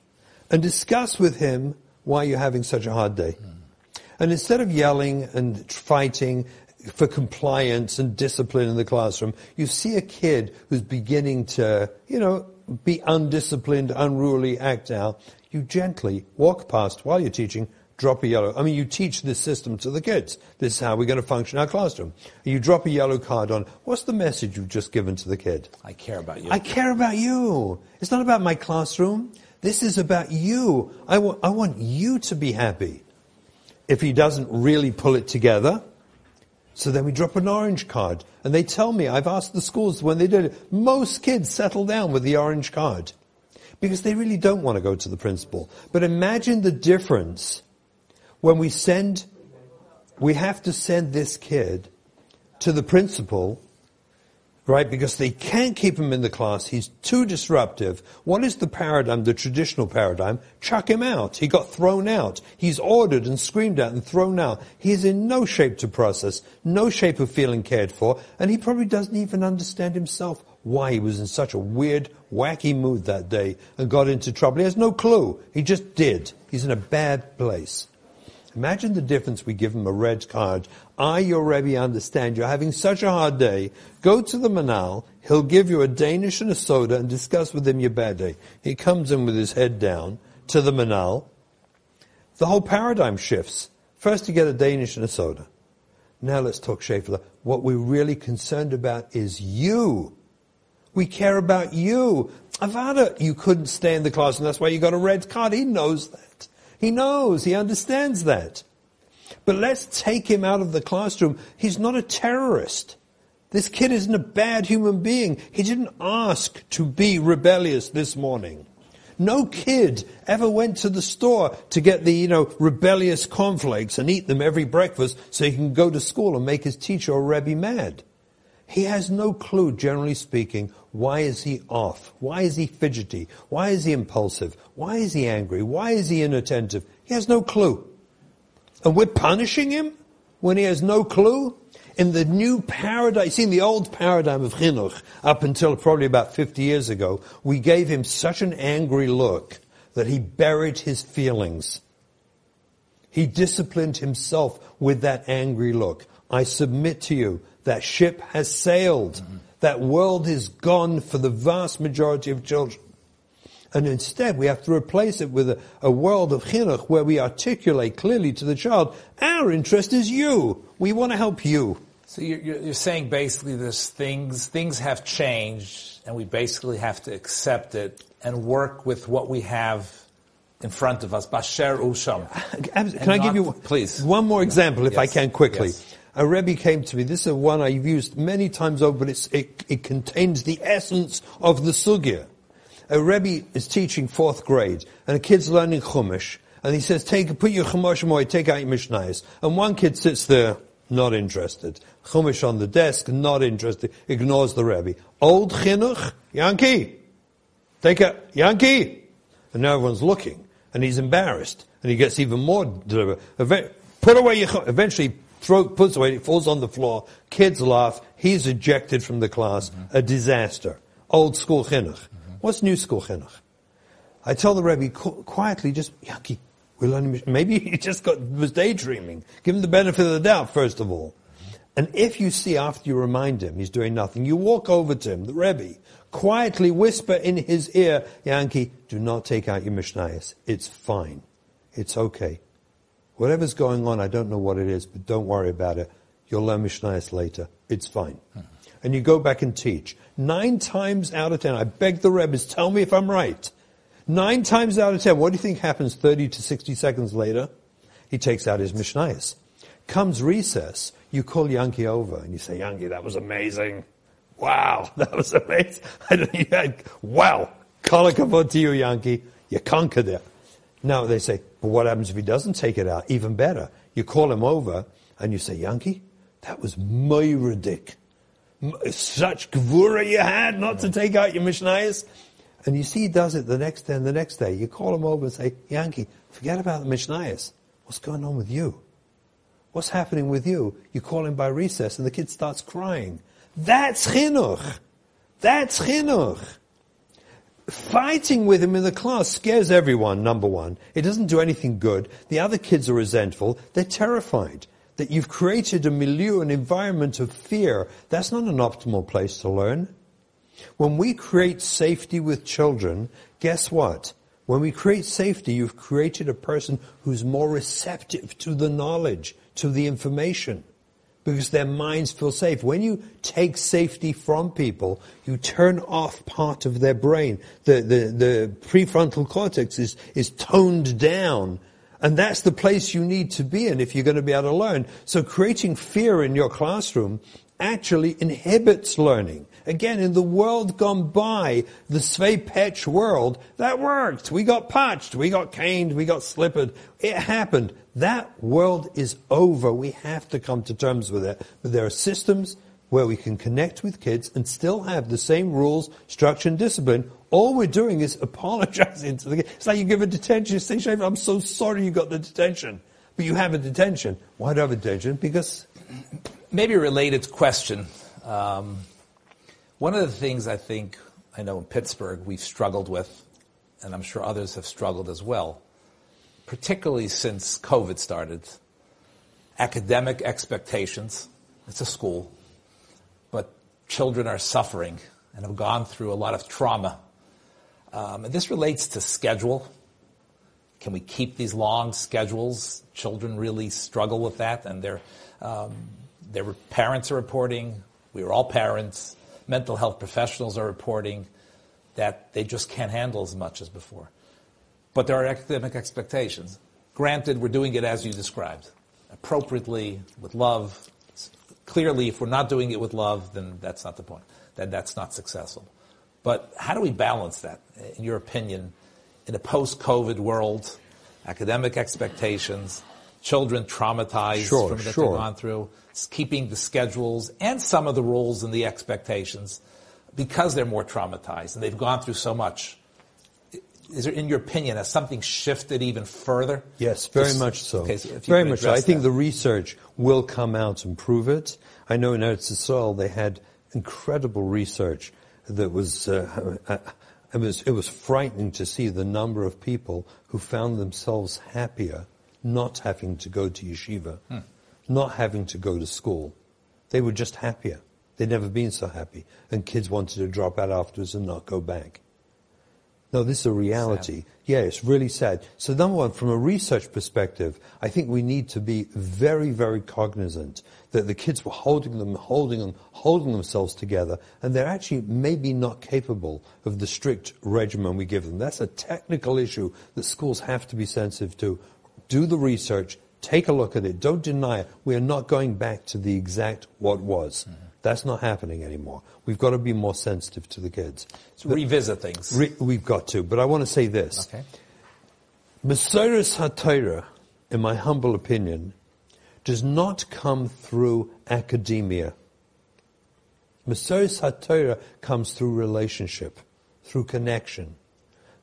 [0.51, 3.37] and discuss with him why you're having such a hard day.
[4.19, 6.45] And instead of yelling and fighting
[6.93, 12.19] for compliance and discipline in the classroom, you see a kid who's beginning to, you
[12.19, 12.45] know,
[12.83, 15.21] be undisciplined, unruly, act out.
[15.51, 17.67] You gently walk past while you're teaching,
[17.97, 18.53] drop a yellow.
[18.55, 20.37] I mean, you teach this system to the kids.
[20.57, 22.13] This is how we're going to function our classroom.
[22.43, 23.65] You drop a yellow card on.
[23.83, 25.69] What's the message you've just given to the kid?
[25.83, 26.51] I care about you.
[26.51, 27.79] I care about you.
[28.01, 29.31] It's not about my classroom.
[29.61, 30.93] This is about you.
[31.07, 33.03] I want, I want you to be happy.
[33.87, 35.83] If he doesn't really pull it together,
[36.75, 38.25] so then we drop an orange card.
[38.43, 41.85] And they tell me, I've asked the schools when they did it, most kids settle
[41.85, 43.13] down with the orange card.
[43.79, 45.69] Because they really don't want to go to the principal.
[45.93, 47.63] But imagine the difference
[48.41, 49.25] when we send,
[50.19, 51.87] we have to send this kid
[52.59, 53.61] to the principal
[54.67, 54.89] right?
[54.89, 56.65] Because they can't keep him in the class.
[56.65, 58.01] He's too disruptive.
[58.23, 60.39] What is the paradigm, the traditional paradigm?
[60.59, 61.37] Chuck him out.
[61.37, 62.41] He got thrown out.
[62.57, 64.61] He's ordered and screamed at and thrown out.
[64.77, 68.85] He's in no shape to process, no shape of feeling cared for, and he probably
[68.85, 73.55] doesn't even understand himself why he was in such a weird, wacky mood that day
[73.77, 74.57] and got into trouble.
[74.57, 75.39] He has no clue.
[75.53, 76.31] He just did.
[76.49, 77.87] He's in a bad place.
[78.55, 80.67] Imagine the difference we give him a red card.
[80.97, 83.71] I, your Rebbe, understand you're having such a hard day.
[84.01, 85.03] Go to the Menahel.
[85.27, 88.37] He'll give you a Danish and a soda and discuss with him your bad day.
[88.63, 91.25] He comes in with his head down to the Menahel.
[92.37, 93.69] The whole paradigm shifts.
[93.97, 95.47] First you get a Danish and a soda.
[96.21, 97.21] Now let's talk Shafler.
[97.43, 100.15] What we're really concerned about is you.
[100.93, 102.31] We care about you.
[102.59, 105.51] Avada, you couldn't stay in the class and that's why you got a red card.
[105.51, 106.24] He knows that.
[106.79, 108.63] He knows, he understands that.
[109.45, 111.37] But let's take him out of the classroom.
[111.57, 112.97] He's not a terrorist.
[113.51, 115.41] This kid isn't a bad human being.
[115.51, 118.65] He didn't ask to be rebellious this morning.
[119.17, 124.09] No kid ever went to the store to get the, you know, rebellious cornflakes and
[124.09, 127.23] eat them every breakfast so he can go to school and make his teacher or
[127.23, 128.03] Rebbe mad.
[128.67, 132.13] He has no clue, generally speaking, why is he off?
[132.19, 133.27] Why is he fidgety?
[133.49, 134.55] Why is he impulsive?
[134.75, 135.61] Why is he angry?
[135.61, 136.85] Why is he inattentive?
[137.03, 137.87] He has no clue.
[138.83, 139.93] And we're punishing him
[140.39, 141.57] when he has no clue?
[141.97, 146.35] In the new paradigm, see, in the old paradigm of chinuch, up until probably about
[146.35, 149.59] 50 years ago, we gave him such an angry look
[149.93, 151.81] that he buried his feelings.
[153.09, 156.05] He disciplined himself with that angry look.
[156.29, 159.15] I submit to you that ship has sailed.
[159.15, 159.37] Mm-hmm.
[159.59, 162.79] That world is gone for the vast majority of children.
[163.73, 167.19] And instead, we have to replace it with a, a, world of chinuch where we
[167.19, 170.63] articulate clearly to the child, our interest is you.
[170.79, 171.77] We want to help you.
[172.05, 177.13] So you're, you're saying basically this things, things have changed and we basically have to
[177.13, 179.91] accept it and work with what we have
[180.61, 181.25] in front of us.
[181.25, 182.27] Basher Usham.
[182.71, 184.01] Can I give you please.
[184.01, 184.99] one more example, if yes.
[184.99, 185.69] I can quickly?
[185.69, 187.03] Yes a Rebbe came to me.
[187.03, 191.65] This is one I've used many times over, but it, it contains the essence of
[191.65, 192.25] the sugya.
[192.89, 197.37] A Rebbe is teaching fourth grade, and a kid's learning Chumash, and he says, "Take,
[197.39, 200.57] put your Chumash away, take out your Mishnayos." And one kid sits there,
[200.89, 201.79] not interested.
[202.05, 204.95] Chumash on the desk, not interested, ignores the Rebbe.
[205.19, 206.95] Old chinuch, Yankee,
[207.81, 209.03] take a Yankee,
[209.51, 212.65] and now everyone's looking, and he's embarrassed, and he gets even more.
[212.65, 214.69] Put away your.
[214.69, 217.05] Eventually, throw, puts away, it falls on the floor.
[217.29, 218.01] Kids laugh.
[218.15, 219.69] He's ejected from the class.
[219.69, 219.97] Mm-hmm.
[219.97, 220.79] A disaster.
[221.09, 221.93] Old school chinuch.
[221.93, 222.33] Mm-hmm.
[222.41, 223.31] What's new school chinuch?
[224.25, 226.39] I tell the Rebbe quietly, just yucky.
[226.79, 227.21] We learn.
[227.27, 229.23] Maybe he just got was daydreaming.
[229.43, 231.15] Give him the benefit of the doubt first of all.
[231.77, 235.11] And if you see after you remind him he's doing nothing, you walk over to
[235.11, 235.75] him, the Rebbe,
[236.09, 240.35] quietly whisper in his ear, Yankee, do not take out your Mishnayos.
[240.45, 241.21] It's fine.
[241.73, 242.39] It's okay.
[243.17, 245.89] Whatever's going on, I don't know what it is, but don't worry about it.
[246.27, 247.47] You'll learn Mishnayos later.
[247.69, 248.19] It's fine.
[248.33, 248.41] Hmm.
[248.83, 249.97] And you go back and teach.
[250.17, 253.51] Nine times out of ten, I beg the Rebbes, tell me if I'm right.
[254.07, 257.49] Nine times out of ten, what do you think happens 30 to 60 seconds later?
[258.09, 259.35] He takes out his Mishnayos.
[259.87, 263.83] Comes recess, you call Yankee over and you say, Yankee, that was amazing.
[264.37, 265.83] Wow, that was amazing.
[267.01, 267.49] wow,
[267.81, 269.23] call to you, Yankee.
[269.49, 270.23] You conquered it.
[270.83, 273.09] Now they say, but what happens if he doesn't take it out?
[273.09, 273.71] Even better.
[273.95, 274.85] You call him over
[275.17, 276.03] and you say, Yankee,
[276.41, 277.95] that was Moiradik.
[278.91, 282.05] Such gvura you had not to take out your Mishnayos.
[282.67, 284.53] And you see he does it the next day and the next day.
[284.53, 287.51] You call him over and say, Yankee, forget about the Mishnayos.
[287.85, 288.79] What's going on with you?
[289.71, 290.77] What's happening with you?
[290.93, 293.21] You call him by recess and the kid starts crying.
[293.57, 294.77] That's chinuch.
[295.41, 296.45] That's chinuch
[297.69, 300.77] fighting with him in the class scares everyone, number one.
[300.93, 302.09] It doesn't do anything good.
[302.29, 303.59] The other kids are resentful.
[303.73, 307.87] They're terrified that you've created a milieu, an environment of fear.
[308.09, 309.93] That's not an optimal place to learn.
[310.77, 313.09] When we create safety with children,
[313.39, 314.13] guess what?
[314.45, 319.69] When we create safety, you've created a person who's more receptive to the knowledge, to
[319.69, 320.63] the information,
[321.25, 322.63] because their minds feel safe.
[322.63, 327.39] When you take safety from people, you turn off part of their brain.
[327.65, 331.59] The, the, the prefrontal cortex is, is toned down.
[331.99, 334.43] And that's the place you need to be in if you're going to be able
[334.43, 334.85] to learn.
[335.05, 337.19] So creating fear in your classroom
[337.59, 339.47] actually inhibits learning.
[339.65, 344.31] Again, in the world gone by, the Svei world, that worked.
[344.31, 346.73] We got patched, we got caned, we got slippered.
[346.99, 347.73] It happened.
[347.95, 349.71] That world is over.
[349.71, 351.41] We have to come to terms with it.
[351.61, 352.57] But there are systems
[352.89, 357.11] where we can connect with kids and still have the same rules, structure, and discipline.
[357.31, 359.49] All we're doing is apologizing to the kids.
[359.55, 362.81] It's like you give a detention, you say, I'm so sorry you got the detention.
[363.15, 364.17] But you have a detention.
[364.37, 365.15] Why do you have a detention?
[365.15, 365.65] Because
[366.51, 367.87] maybe a related question.
[368.23, 368.79] Um,
[369.77, 370.97] one of the things I think
[371.37, 373.23] I know in Pittsburgh we've struggled with,
[373.81, 375.61] and I'm sure others have struggled as well,
[376.45, 378.47] particularly since COVID started,
[379.59, 381.27] academic expectations.
[381.67, 382.31] It's a school,
[383.31, 383.51] but
[383.87, 384.99] children are suffering
[385.35, 386.99] and have gone through a lot of trauma.
[387.91, 389.69] Um, and this relates to schedule.
[390.79, 392.83] Can we keep these long schedules?
[392.93, 395.01] Children really struggle with that, and their
[395.41, 395.89] um,
[396.31, 397.83] their parents are reporting.
[398.13, 399.15] We are all parents
[399.47, 401.27] mental health professionals are reporting
[401.95, 404.09] that they just can't handle as much as before.
[404.93, 406.59] But there are academic expectations.
[406.93, 408.69] Granted, we're doing it as you described,
[409.11, 410.89] appropriately, with love.
[411.65, 414.23] Clearly, if we're not doing it with love, then that's not the point.
[414.55, 415.67] Then that's not successful.
[416.23, 417.61] But how do we balance that,
[417.97, 418.73] in your opinion,
[419.27, 420.77] in a post-COVID world,
[421.25, 422.81] academic expectations,
[423.21, 425.09] children traumatized sure, from what sure.
[425.09, 425.69] they've gone through,
[426.11, 429.61] keeping the schedules and some of the rules and the expectations
[430.15, 432.77] because they're more traumatized and they've gone through so much.
[433.93, 436.63] Is there, in your opinion, has something shifted even further?
[436.79, 437.79] Yes, very much so.
[437.81, 438.73] Okay, so very much so.
[438.73, 441.57] I think the research will come out and prove it.
[441.87, 443.39] I know in Eretz Yisrael they had
[443.73, 445.13] incredible research
[445.47, 446.77] that was, uh, uh,
[447.31, 452.07] it was, it was frightening to see the number of people who found themselves happier
[452.43, 454.17] not having to go to yeshiva.
[454.29, 454.39] Hmm
[454.87, 456.35] not having to go to school.
[456.89, 457.81] They were just happier.
[458.17, 459.25] They'd never been so happy.
[459.51, 462.01] And kids wanted to drop out afterwards and not go back.
[463.13, 464.21] No, this is a reality.
[464.21, 464.25] Sad.
[464.45, 465.45] Yeah, it's really sad.
[465.57, 469.79] So number one, from a research perspective, I think we need to be very, very
[469.79, 475.01] cognizant that the kids were holding them, holding them, holding themselves together, and they're actually
[475.01, 478.37] maybe not capable of the strict regimen we give them.
[478.37, 481.57] That's a technical issue that schools have to be sensitive to.
[482.07, 483.99] Do the research, Take a look at it.
[483.99, 484.67] Don't deny it.
[484.83, 487.45] We are not going back to the exact what was.
[487.49, 487.65] Mm-hmm.
[487.81, 489.03] That's not happening anymore.
[489.27, 491.07] We've got to be more sensitive to the kids.
[491.35, 492.35] So revisit things.
[492.35, 493.21] Re- we've got to.
[493.21, 494.27] But I want to say this.
[494.27, 494.43] Okay.
[495.63, 497.05] Mesiris HaTorah,
[497.51, 498.73] in my humble opinion,
[499.43, 502.13] does not come through academia.
[503.67, 506.39] Mesiris HaTorah comes through relationship,
[506.83, 507.75] through connection.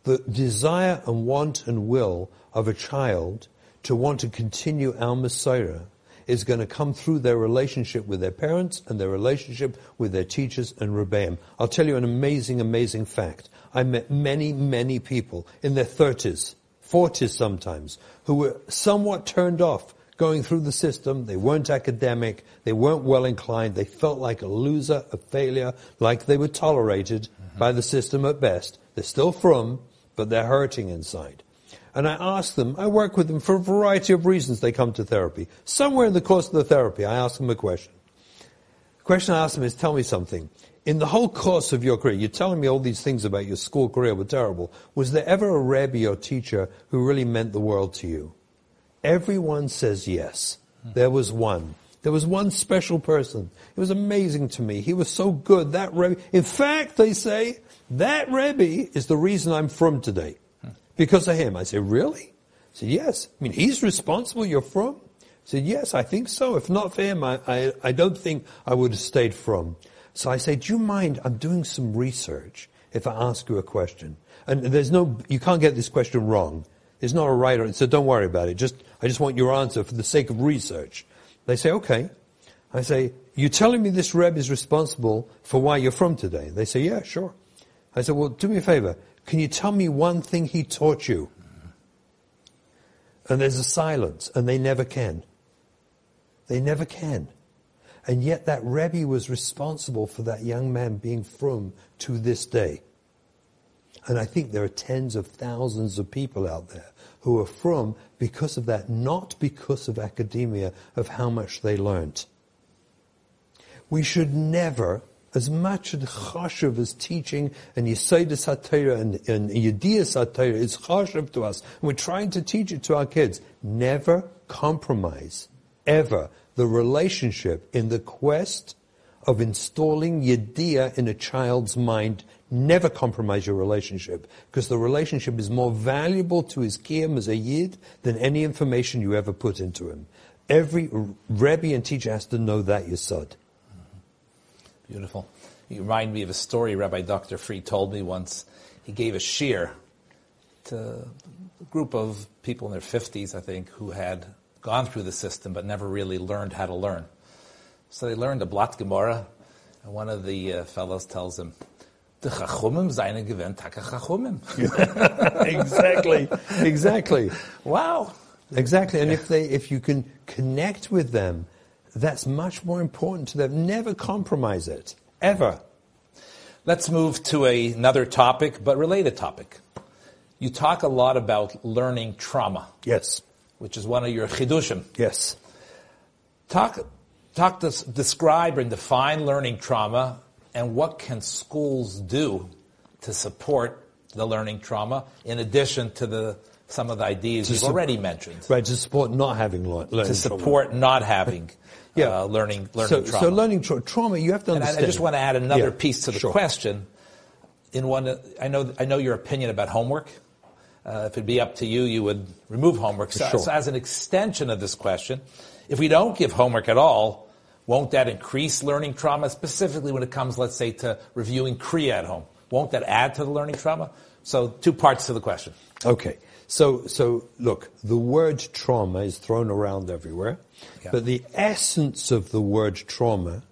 [0.05, 3.49] The desire and want and will of a child
[3.85, 5.81] to want to continue our Messiah
[6.27, 10.25] is going to come through their relationship with their parents and their relationship with their
[10.25, 11.39] teachers and Rebbeim.
[11.59, 13.49] I'll tell you an amazing, amazing fact.
[13.75, 16.55] I met many, many people in their 30s,
[16.89, 21.27] 40s sometimes, who were somewhat turned off going through the system.
[21.27, 22.45] They weren't academic.
[22.65, 23.75] They weren't well inclined.
[23.75, 27.59] They felt like a loser, a failure, like they were tolerated mm-hmm.
[27.59, 28.79] by the system at best.
[28.95, 29.81] They're still frum,
[30.15, 31.43] but they're hurting inside
[31.95, 34.93] and I ask them, I work with them for a variety of reasons they come
[34.95, 35.49] to therapy.
[35.65, 37.93] Somewhere in the course of the therapy, I ask them a question.
[38.99, 40.49] The question I ask them is, tell me something.
[40.85, 43.57] In the whole course of your career, you're telling me all these things about your
[43.57, 44.73] school career were terrible.
[44.95, 48.35] Was there ever a rabbi or teacher who really meant the world to you?
[49.05, 50.59] Everyone says yes.
[50.85, 51.75] There was one.
[52.03, 53.51] There was one special person.
[53.77, 54.81] It was amazing to me.
[54.81, 55.73] He was so good.
[55.73, 60.39] That Rebbe, in fact, they say, that Rebbe is the reason I'm frum today
[61.03, 61.57] because of him.
[61.57, 62.33] I said, really?
[62.33, 63.27] I said, yes.
[63.27, 64.47] I mean, he's responsible.
[64.47, 65.01] You're frum?
[65.21, 66.55] I said, yes, I think so.
[66.55, 69.75] If not for him, I, I, I don't think I would have stayed frum.
[70.15, 71.19] So I say, do you mind?
[71.25, 74.17] I'm doing some research if I ask you a question.
[74.47, 76.67] And there's no, you can't get this question wrong.
[77.01, 78.55] It's not a right or, so don't worry about it.
[78.55, 81.05] Just, I just want your answer for the sake of research.
[81.47, 82.11] They say, okay.
[82.73, 86.51] I say, you're telling me this Reb is responsible for why you're frum today?
[86.51, 87.35] They say, yeah, sure.
[87.97, 88.97] I said, well, do me a favor.
[89.27, 91.31] Can you tell me one thing he taught you?
[93.29, 95.25] And there's a silence, and they never can.
[96.49, 97.29] They never can.
[98.07, 102.83] And yet that Rebbe was responsible for that young man being frum to this day.
[104.07, 107.95] And I think there are tens of thousands of people out there who are frum
[108.19, 112.25] because of that, not because of academia, of how much they learned.
[113.89, 115.03] We should never,
[115.35, 121.33] as much as chashuv as teaching and Yisayda Satira and, and Yediyah Satira is chashuv
[121.33, 125.49] to us, we're trying to teach it to our kids, never compromise,
[125.87, 128.77] ever, the relationship in the quest
[129.27, 132.25] of installing Yediyah in a child's mind
[132.55, 137.35] Never compromise your relationship because the relationship is more valuable to his kiyam as a
[137.35, 140.07] yid than any information you ever put into him.
[140.51, 140.91] Every
[141.31, 143.37] Rebbe and teacher has to know that yisod.
[144.93, 145.27] Beautiful.
[145.71, 147.39] You remind me of a story Rabbi Dr.
[147.39, 148.45] Free told me once.
[148.83, 149.71] He gave a shiur
[150.65, 154.27] to a group of people in their 50s, I think, who had
[154.61, 157.07] gone through the system but never really learned how to learn.
[157.89, 159.27] So they learned a Blat Gemara,
[159.83, 161.55] and one of the uh, fellows tells him,
[162.21, 164.41] the Chachumim seine gewähnt Chachumim.
[165.47, 166.29] exactly,
[166.61, 167.31] exactly.
[167.65, 168.13] Wow.
[168.55, 171.47] Exactly, and if they, if you can connect with them,
[171.95, 173.67] that's much more important to them.
[173.67, 175.61] Never compromise it, ever.
[176.65, 179.59] Let's move to a, another topic, but related topic.
[180.39, 182.69] You talk a lot about learning trauma.
[182.85, 183.23] Yes.
[183.59, 184.85] Which is one of your chidushim.
[184.97, 185.37] Yes.
[186.49, 186.79] Talk,
[187.35, 190.21] talk, describe and define learning trauma
[190.55, 192.49] and what can schools do
[193.03, 196.37] to support the learning trauma in addition to the
[196.69, 198.47] some of the ideas to you've su- already mentioned.
[198.49, 200.81] Right, to support not having learning To support trauma.
[200.81, 201.51] not having
[201.95, 202.21] yeah.
[202.21, 203.27] Uh, learning, learning so, trauma.
[203.27, 204.79] So learning tra- trauma, you have to understand.
[204.79, 206.33] And I, I just want to add another yeah, piece to the sure.
[206.33, 206.87] question.
[207.73, 210.09] In one, I know, I know your opinion about homework.
[210.85, 213.13] Uh, if it'd be up to you, you would remove homework.
[213.13, 213.41] So, sure.
[213.41, 215.21] so as an extension of this question,
[215.69, 217.31] if we don't give homework at all,
[217.67, 222.05] won't that increase learning trauma, specifically when it comes, let's say, to reviewing Kriya at
[222.05, 222.25] home?
[222.51, 223.91] Won't that add to the learning trauma?
[224.25, 225.55] So two parts to the question.
[225.85, 226.19] Okay.
[226.53, 230.39] So, so look, the word trauma is thrown around everywhere,
[230.85, 230.91] yeah.
[230.93, 233.43] but the essence of the word trauma,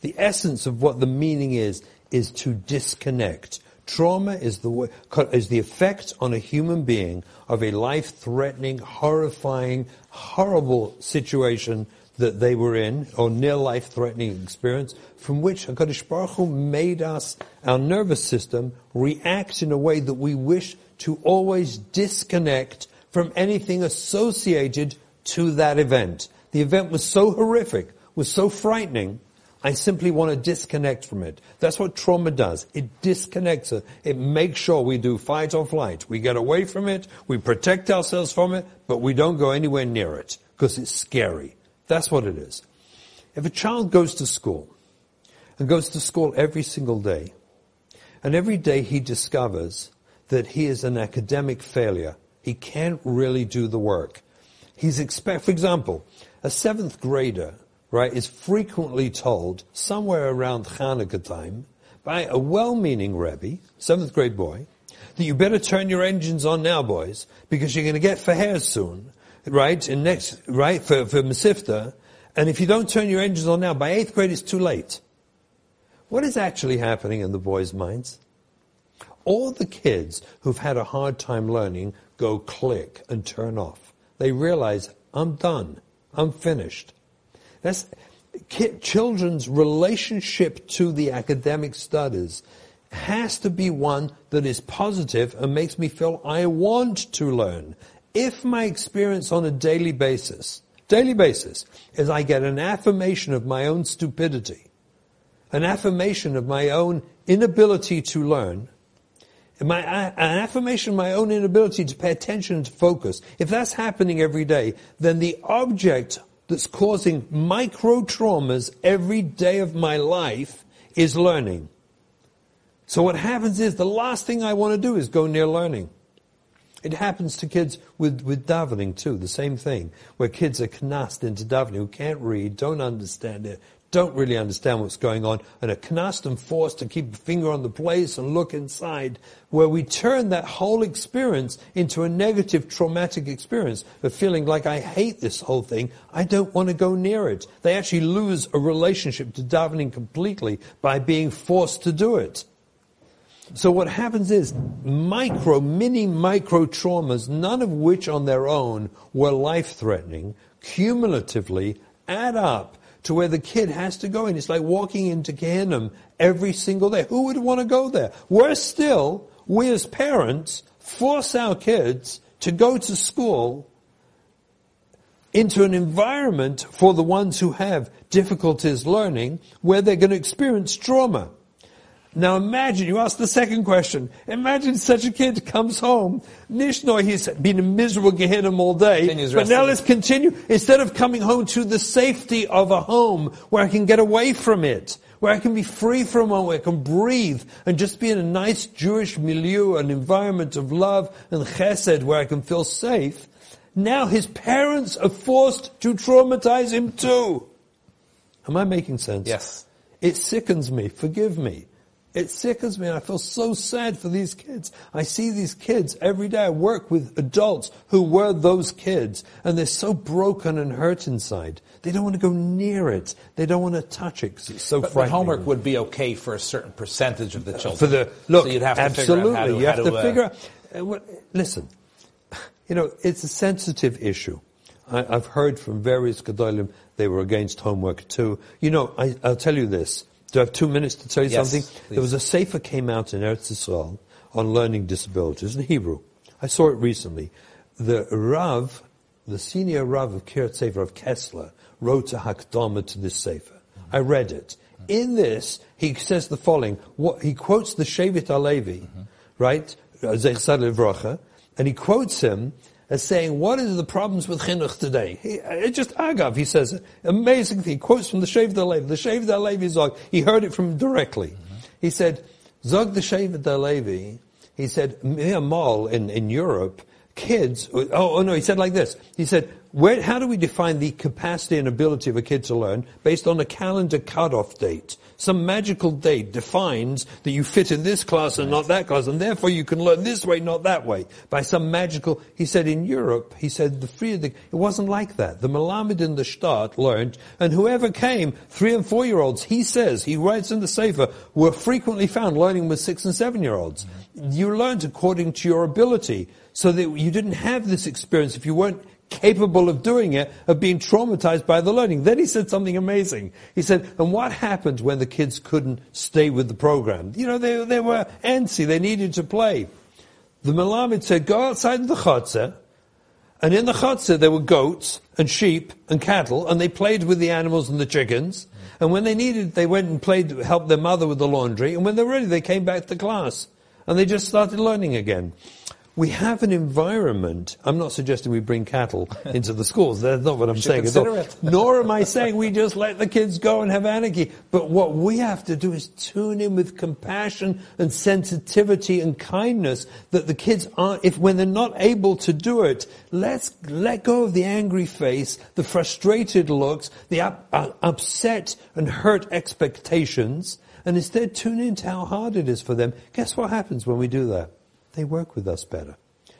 [0.00, 1.80] the essence of what the meaning is,
[2.10, 3.60] is to disconnect.
[3.86, 4.90] Trauma is the,
[5.30, 11.86] is the effect on a human being of a life-threatening, horrifying, horrible situation
[12.20, 17.36] that they were in, or near life-threatening experience, from which HaKadosh Baruch Hu made us,
[17.64, 23.82] our nervous system, react in a way that we wish to always disconnect from anything
[23.82, 26.28] associated to that event.
[26.52, 29.20] The event was so horrific, was so frightening,
[29.62, 31.40] I simply want to disconnect from it.
[31.58, 32.66] That's what trauma does.
[32.72, 33.84] It disconnects it.
[34.04, 36.08] It makes sure we do fight or flight.
[36.08, 39.84] We get away from it, we protect ourselves from it, but we don't go anywhere
[39.84, 41.56] near it because it's scary.
[41.90, 42.62] That's what it is.
[43.34, 44.72] If a child goes to school
[45.58, 47.34] and goes to school every single day,
[48.22, 49.90] and every day he discovers
[50.28, 54.22] that he is an academic failure, he can't really do the work.
[54.76, 56.06] He's expect, for example,
[56.44, 57.54] a seventh grader,
[57.90, 61.66] right, is frequently told somewhere around Hanukkah time
[62.04, 64.68] by a well-meaning Rebbe, seventh grade boy,
[65.16, 68.64] that you better turn your engines on now, boys, because you're going to get farhers
[68.64, 69.10] soon
[69.50, 69.86] right?
[69.88, 71.94] And next, right, for, for Mesivta.
[72.36, 75.00] And if you don't turn your engines on now, by eighth grade it's too late.
[76.08, 78.18] What is actually happening in the boys' minds?
[79.24, 83.92] All the kids who've had a hard time learning go click and turn off.
[84.18, 85.80] They realize, I'm done.
[86.14, 86.92] I'm finished.
[87.62, 87.86] That's,
[88.80, 92.42] children's relationship to the academic studies
[92.92, 97.76] has to be one that is positive and makes me feel I want to learn
[98.14, 103.46] if my experience on a daily basis, daily basis, is I get an affirmation of
[103.46, 104.66] my own stupidity,
[105.52, 108.68] an affirmation of my own inability to learn,
[109.62, 113.74] my, an affirmation of my own inability to pay attention and to focus, if that's
[113.74, 120.64] happening every day, then the object that's causing micro traumas every day of my life
[120.96, 121.68] is learning.
[122.86, 125.90] So what happens is the last thing I want to do is go near learning.
[126.82, 131.22] It happens to kids with, with davening too, the same thing, where kids are knast
[131.24, 133.60] into davening who can't read, don't understand it,
[133.90, 137.50] don't really understand what's going on, and are knast and forced to keep a finger
[137.50, 139.18] on the place and look inside,
[139.50, 144.80] where we turn that whole experience into a negative traumatic experience of feeling like I
[144.80, 147.46] hate this whole thing, I don't want to go near it.
[147.62, 152.44] They actually lose a relationship to davening completely by being forced to do it.
[153.54, 159.32] So what happens is micro, mini micro traumas, none of which on their own were
[159.32, 164.36] life threatening, cumulatively add up to where the kid has to go in.
[164.36, 167.06] It's like walking into Gehenna every single day.
[167.08, 168.12] Who would want to go there?
[168.28, 173.68] Worse still, we as parents force our kids to go to school
[175.32, 180.76] into an environment for the ones who have difficulties learning where they're going to experience
[180.76, 181.30] trauma.
[182.14, 187.28] Now imagine, you ask the second question, imagine such a kid comes home, Nishnoy, he's
[187.28, 191.46] been a miserable Gehinnom all day, Continues but now let's continue, instead of coming home
[191.46, 195.38] to the safety of a home where I can get away from it, where I
[195.38, 198.66] can be free from it, where I can breathe, and just be in a nice
[198.66, 203.28] Jewish milieu, an environment of love and chesed where I can feel safe,
[203.76, 207.46] now his parents are forced to traumatize him too.
[208.48, 209.28] Am I making sense?
[209.28, 209.64] Yes.
[210.00, 210.88] It sickens me.
[210.88, 211.66] Forgive me.
[212.12, 214.72] It sickens me and I feel so sad for these kids.
[214.92, 216.44] I see these kids every day.
[216.44, 221.60] I work with adults who were those kids and they're so broken and hurt inside.
[221.82, 223.14] They don't want to go near it.
[223.36, 226.14] They don't want to touch it because it's so But, but homework would be okay
[226.14, 227.76] for a certain percentage of the children.
[227.76, 229.30] For the, look, so you'd have to absolutely.
[229.30, 231.68] figure out how to, you have how to, uh, figure out, uh, listen,
[232.68, 234.40] you know, it's a sensitive issue.
[234.90, 238.40] I, I've heard from various Gedolim, they were against homework too.
[238.60, 240.04] You know, I, I'll tell you this.
[240.30, 241.68] Do I have two minutes to tell you Yes, something?
[241.88, 241.94] please.
[241.94, 243.98] There was a sefer came out in Eretz Yisrael
[244.32, 246.00] on learning disabilities in Hebrew.
[246.40, 247.30] I saw it recently.
[247.78, 248.82] The Rav,
[249.26, 253.60] the senior Rav of Kiryat Sefer of Kessler, wrote a hakdama to this sefer.
[253.92, 254.56] I read it.
[254.88, 256.76] In this, he says the following.
[256.96, 259.02] What, he quotes the Shevet HaLevi, mm-hmm.
[259.38, 259.74] right?
[260.00, 261.18] Zechzad Levracha,
[261.58, 262.52] and he quotes him
[262.90, 265.18] as saying, what is the problems with chinuch today?
[265.22, 267.74] He, uh, it just agav, he says, amazing thing.
[267.74, 268.88] He quotes from the Shevet HaLevi.
[268.88, 271.32] The Shevet HaLevi Zog, he heard it from directly.
[271.80, 272.24] He said,
[272.64, 274.18] Zog the Shevet HaLevi,
[274.56, 276.82] he said, mere mall in, in Europe,
[277.14, 278.96] kids, oh, oh no, he said like this.
[279.16, 282.56] He said, where, how do we define the capacity and ability of a kid to
[282.56, 284.96] learn based on a calendar cutoff date?
[285.16, 289.20] Some magical date defines that you fit in this class and not that class, and
[289.20, 291.06] therefore you can learn this way, not that way.
[291.28, 295.40] By some magical, he said in Europe, he said the Friedrich, it wasn't like that.
[295.40, 299.62] The Malamed in the Stadt learned, and whoever came, three and four year olds, he
[299.62, 303.54] says, he writes in the Sefer, were frequently found learning with six and seven year
[303.54, 303.86] olds.
[304.14, 308.54] You learned according to your ability, so that you didn't have this experience if you
[308.54, 312.04] weren't capable of doing it, of being traumatized by the learning.
[312.04, 313.32] Then he said something amazing.
[313.54, 317.12] He said, and what happened when the kids couldn't stay with the program?
[317.16, 319.68] You know, they, they were antsy, they needed to play.
[320.42, 322.54] The Malamed said, go outside the chutzah,
[323.42, 327.18] and in the chutzah there were goats and sheep and cattle, and they played with
[327.18, 328.46] the animals and the chickens.
[328.78, 331.74] And when they needed, they went and played, helped their mother with the laundry.
[331.74, 333.46] And when they were ready, they came back to class.
[333.86, 335.32] And they just started learning again.
[335.96, 337.56] We have an environment.
[337.64, 340.00] I'm not suggesting we bring cattle into the schools.
[340.00, 341.26] That's not what I'm saying at all.
[341.42, 344.30] Nor am I saying we just let the kids go and have anarchy.
[344.52, 349.86] But what we have to do is tune in with compassion and sensitivity and kindness
[350.12, 354.22] that the kids aren't, if when they're not able to do it, let's let go
[354.22, 360.96] of the angry face, the frustrated looks, the up, uh, upset and hurt expectations, and
[360.96, 362.92] instead tune into how hard it is for them.
[363.12, 364.52] Guess what happens when we do that?
[364.92, 365.96] They work with us better.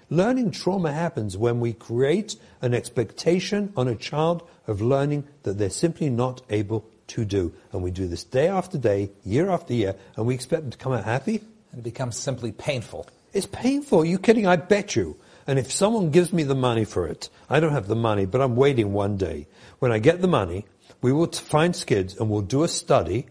[0.09, 5.71] Learning trauma happens when we create an expectation on a child of learning that they're
[5.71, 7.53] simply not able to do.
[7.73, 10.79] And we do this day after day, year after year, and we expect them to
[10.79, 11.43] come out happy.
[11.71, 13.07] And it becomes simply painful.
[13.33, 14.01] It's painful.
[14.01, 14.47] Are you kidding?
[14.47, 15.17] I bet you.
[15.47, 18.41] And if someone gives me the money for it, I don't have the money, but
[18.41, 19.47] I'm waiting one day.
[19.79, 20.67] When I get the money,
[21.01, 23.27] we will find skids and we'll do a study.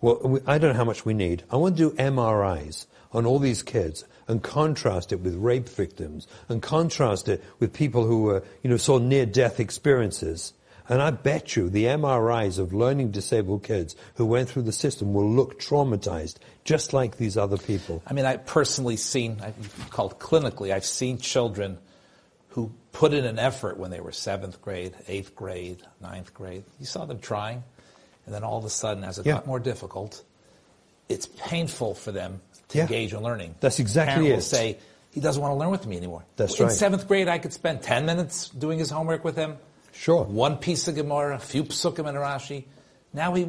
[0.00, 1.42] Well, I don't know how much we need.
[1.50, 6.26] I want to do MRIs on all these kids and contrast it with rape victims
[6.48, 10.52] and contrast it with people who were, you know, saw near-death experiences.
[10.88, 15.14] And I bet you the MRIs of learning disabled kids who went through the system
[15.14, 18.02] will look traumatized, just like these other people.
[18.06, 21.78] I mean, I've personally seen, I've called clinically, I've seen children
[22.48, 26.64] who put in an effort when they were seventh grade, eighth grade, ninth grade.
[26.78, 27.62] You saw them trying,
[28.26, 29.34] and then all of a sudden, as it Yeah.
[29.34, 30.22] got more difficult,
[31.08, 32.40] it's painful for them
[32.72, 32.84] to Yeah.
[32.84, 33.54] engage in learning.
[33.60, 34.44] That's exactly Parent it.
[34.44, 34.78] say,
[35.12, 36.24] he doesn't want to learn with me anymore.
[36.36, 36.70] That's right.
[36.70, 39.56] in seventh grade, I could spend 10 minutes doing his homework with him.
[39.92, 40.24] Sure.
[40.24, 42.64] One piece of Gemara, a few psukim and Rashi.
[43.12, 43.44] Now he,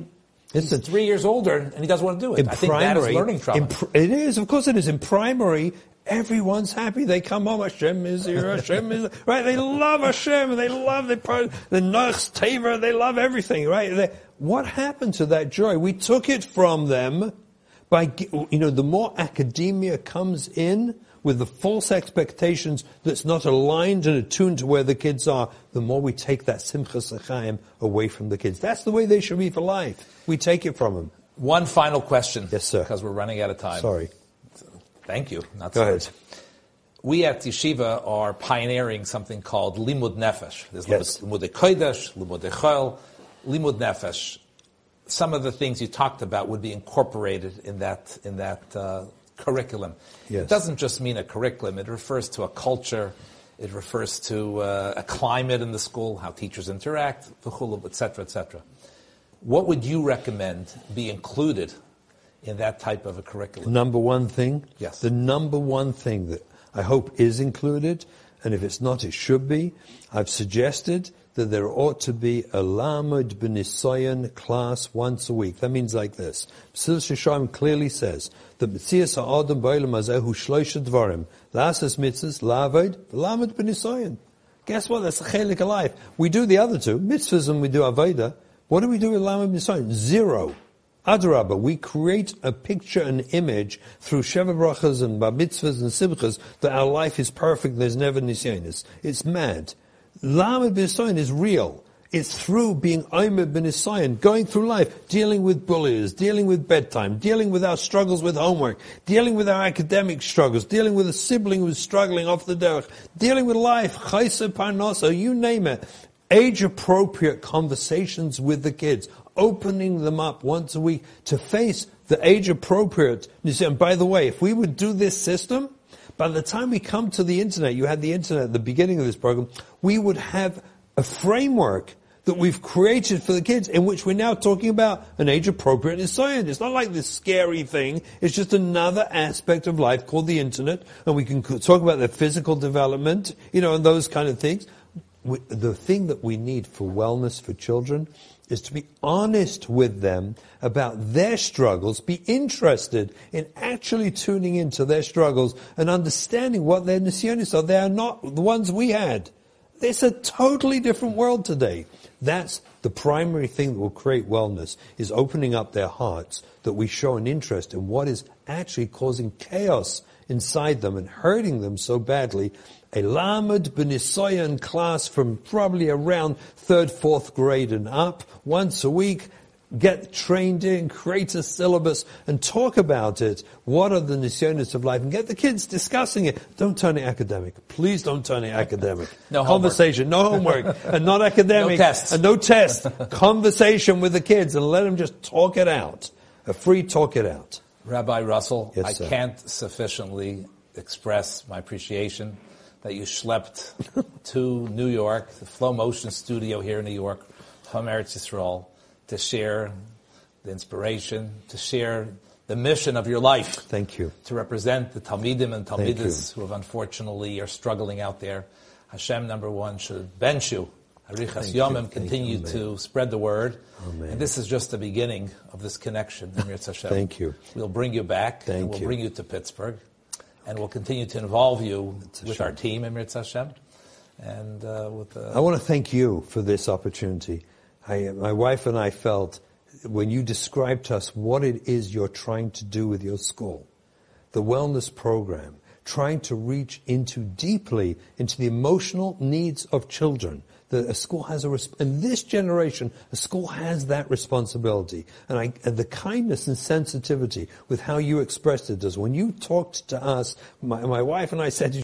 [0.52, 0.82] he's Listen.
[0.82, 2.40] three years older and he doesn't want to do it.
[2.42, 3.62] In I think that is learning trauma.
[3.62, 4.90] in pr- it is, of course it is.
[4.90, 5.72] In primary,
[6.06, 7.06] everyone's happy.
[7.06, 9.44] They come home, Hashem is here, Hashem is right.
[9.44, 10.58] They love Hashem.
[10.58, 11.16] They love the
[11.70, 12.82] the Nachs Taver.
[12.82, 13.96] They love everything, right?
[13.96, 15.78] They, what happened to that joy?
[15.78, 17.32] We took it from them
[17.94, 18.12] by,
[18.50, 24.18] you know, the more academia comes in with the false expectations that's not aligned and
[24.18, 28.30] attuned to where the kids are, the more we take that simchas achayim away from
[28.30, 28.58] the kids.
[28.58, 30.24] That's the way they should be for life.
[30.26, 31.12] We take it from them.
[31.36, 32.50] One final question.
[32.52, 32.80] Yes, sir.
[32.82, 33.80] Because we're running out of time.
[33.82, 34.10] Sorry.
[35.06, 35.44] Thank you.
[35.60, 35.96] Not Go sorry.
[35.98, 36.10] ahead.
[37.04, 40.68] We at Yeshiva are pioneering something called Limud Nefesh.
[40.72, 41.20] There's Yes.
[41.20, 42.98] Limud Kodesh, Limud Chol,
[43.48, 44.40] Limud Nefesh.
[45.14, 49.06] Some of the things you talked about would be incorporated in that, in that uh,
[49.38, 49.94] curriculum.
[50.28, 50.46] Yes.
[50.46, 53.14] It doesn't just mean a curriculum, it refers to a culture,
[53.60, 58.32] it refers to uh, a climate in the school, how teachers interact, et cetera, et
[58.32, 58.64] cetera.
[59.42, 61.72] What would you recommend be included
[62.42, 63.72] in that type of a curriculum?
[63.72, 64.66] Number one thing?
[64.80, 65.02] Yes.
[65.02, 66.42] The number one thing that
[66.74, 68.04] I hope is included,
[68.44, 69.74] and if it's not, it should be.
[70.12, 75.58] I've suggested that there ought to be a Lamed Benisoyan class once a week.
[75.60, 76.48] That means like this.
[76.74, 78.30] Psil Shisham clearly says
[78.60, 84.18] that Mitzias Ha'adam Ba'olam Hazehu Shloisha Dvarim, Lasas Mitzvahs, Lavod, Lamed Benisoyan.
[84.66, 85.02] Guess what?
[85.02, 85.94] That's a chelik of life.
[86.18, 88.36] We do the other two, mitzvahs and we do Aveda.
[88.68, 89.92] What do we do with Lamed Benisoyan?
[89.92, 90.56] Zero.
[91.06, 96.40] Adrabah, we create a picture, an image through Sheva Brachas and Bar Mitzvahs and Simchas
[96.62, 98.86] that our life is perfect, there's never Nisyanis.
[99.02, 99.74] It's mad.
[100.24, 101.84] Lamed B'Nisayan is real.
[102.14, 107.50] It's through being Omer B'Nisayan, going through life, dealing with bullies, dealing with bedtime, dealing
[107.50, 111.78] with our struggles with homework, dealing with our academic struggles, dealing with a sibling who's
[111.78, 112.88] struggling off the derech,
[113.18, 115.84] dealing with life, Chayse Parnasa, you name it.
[116.32, 122.26] Age appropriate conversations with the kids, opening them up once a week to face the
[122.26, 123.28] age appropriate.
[123.44, 125.70] And by the way, if we would do this system,
[126.18, 129.00] by the time we come to the internet, you had the internet at the beginning
[129.00, 129.50] of this program,
[129.82, 130.62] we would have
[130.98, 131.96] a framework
[132.26, 136.08] that we've created for the kids in which we're now talking about an age appropriate
[136.08, 136.48] science.
[136.48, 138.02] It's not like this scary thing.
[138.22, 142.08] It's just another aspect of life called the internet and we can talk about their
[142.08, 144.68] physical development, you know, and those kind of things.
[145.26, 148.08] The thing that we need for wellness for children
[148.50, 154.86] is to be honest with them about their struggles, be interested in actually tuning into
[154.86, 157.64] their struggles and understanding what their nisyonis are.
[157.64, 159.30] They are not the ones we had.
[159.82, 161.86] It's a totally different world today.
[162.22, 166.88] That's the primary thing that will create wellness is opening up their hearts that we
[166.88, 172.00] show an interest in what is actually causing chaos inside them and hurting them so
[172.00, 172.54] badly.
[172.96, 179.30] A Lamed Benisoyan class from probably around third, fourth grade and up once a week
[179.78, 183.44] get trained in, create a syllabus, and talk about it.
[183.66, 185.02] What are the nisyonis of life?
[185.02, 186.38] And get the kids discussing it.
[186.58, 187.68] Don't turn it academic.
[187.68, 189.10] Please don't turn it academic.
[189.32, 189.62] No homework.
[189.64, 191.80] Conversation, no homework, and not academic.
[191.80, 192.12] No tests.
[192.12, 192.86] And no test.
[193.10, 196.12] Conversation with the kids and let them just talk it out.
[196.46, 197.60] A free talk it out.
[197.84, 200.46] Rabbi Russell, Yes, I can't sufficiently
[200.76, 202.38] express my appreciation
[202.84, 203.72] that you schlepped
[204.26, 207.26] to New York, the Flow Motion studio here in New York,
[207.64, 208.66] from Eretz Yisrael,
[209.08, 209.72] to share
[210.44, 212.10] the inspiration, to share
[212.48, 214.12] the mission of your life, Thank you.
[214.26, 215.66] to represent the Talmidim and.
[215.66, 218.46] Talmidas who have unfortunately are struggling out there.
[218.90, 220.70] Hashem, number one, should bench you.
[221.10, 221.54] Arichas.
[221.54, 223.58] Yomim, continue you, to spread the word.
[223.88, 224.12] Amen.
[224.12, 226.32] And this is just the beginning of this connection.
[226.32, 227.36] Thank you.
[227.56, 228.44] We'll bring you back.
[228.44, 228.88] Thank and we'll you.
[228.88, 229.80] bring you to Pittsburgh.
[230.46, 233.54] And we'll continue to involve you with our team, Emir Hashem.
[234.20, 237.46] And uh, with I want to thank you for this opportunity.
[237.88, 239.40] I, my wife and I felt
[239.84, 243.68] when you described to us what it is you're trying to do with your school,
[244.32, 250.44] the wellness program, trying to reach into deeply into the emotional needs of children.
[250.74, 255.38] That a school has a res- in this generation, a school has that responsibility, and,
[255.38, 258.80] I, and the kindness and sensitivity with how you expressed it.
[258.80, 261.83] Does when you talked to us, my, my wife and I said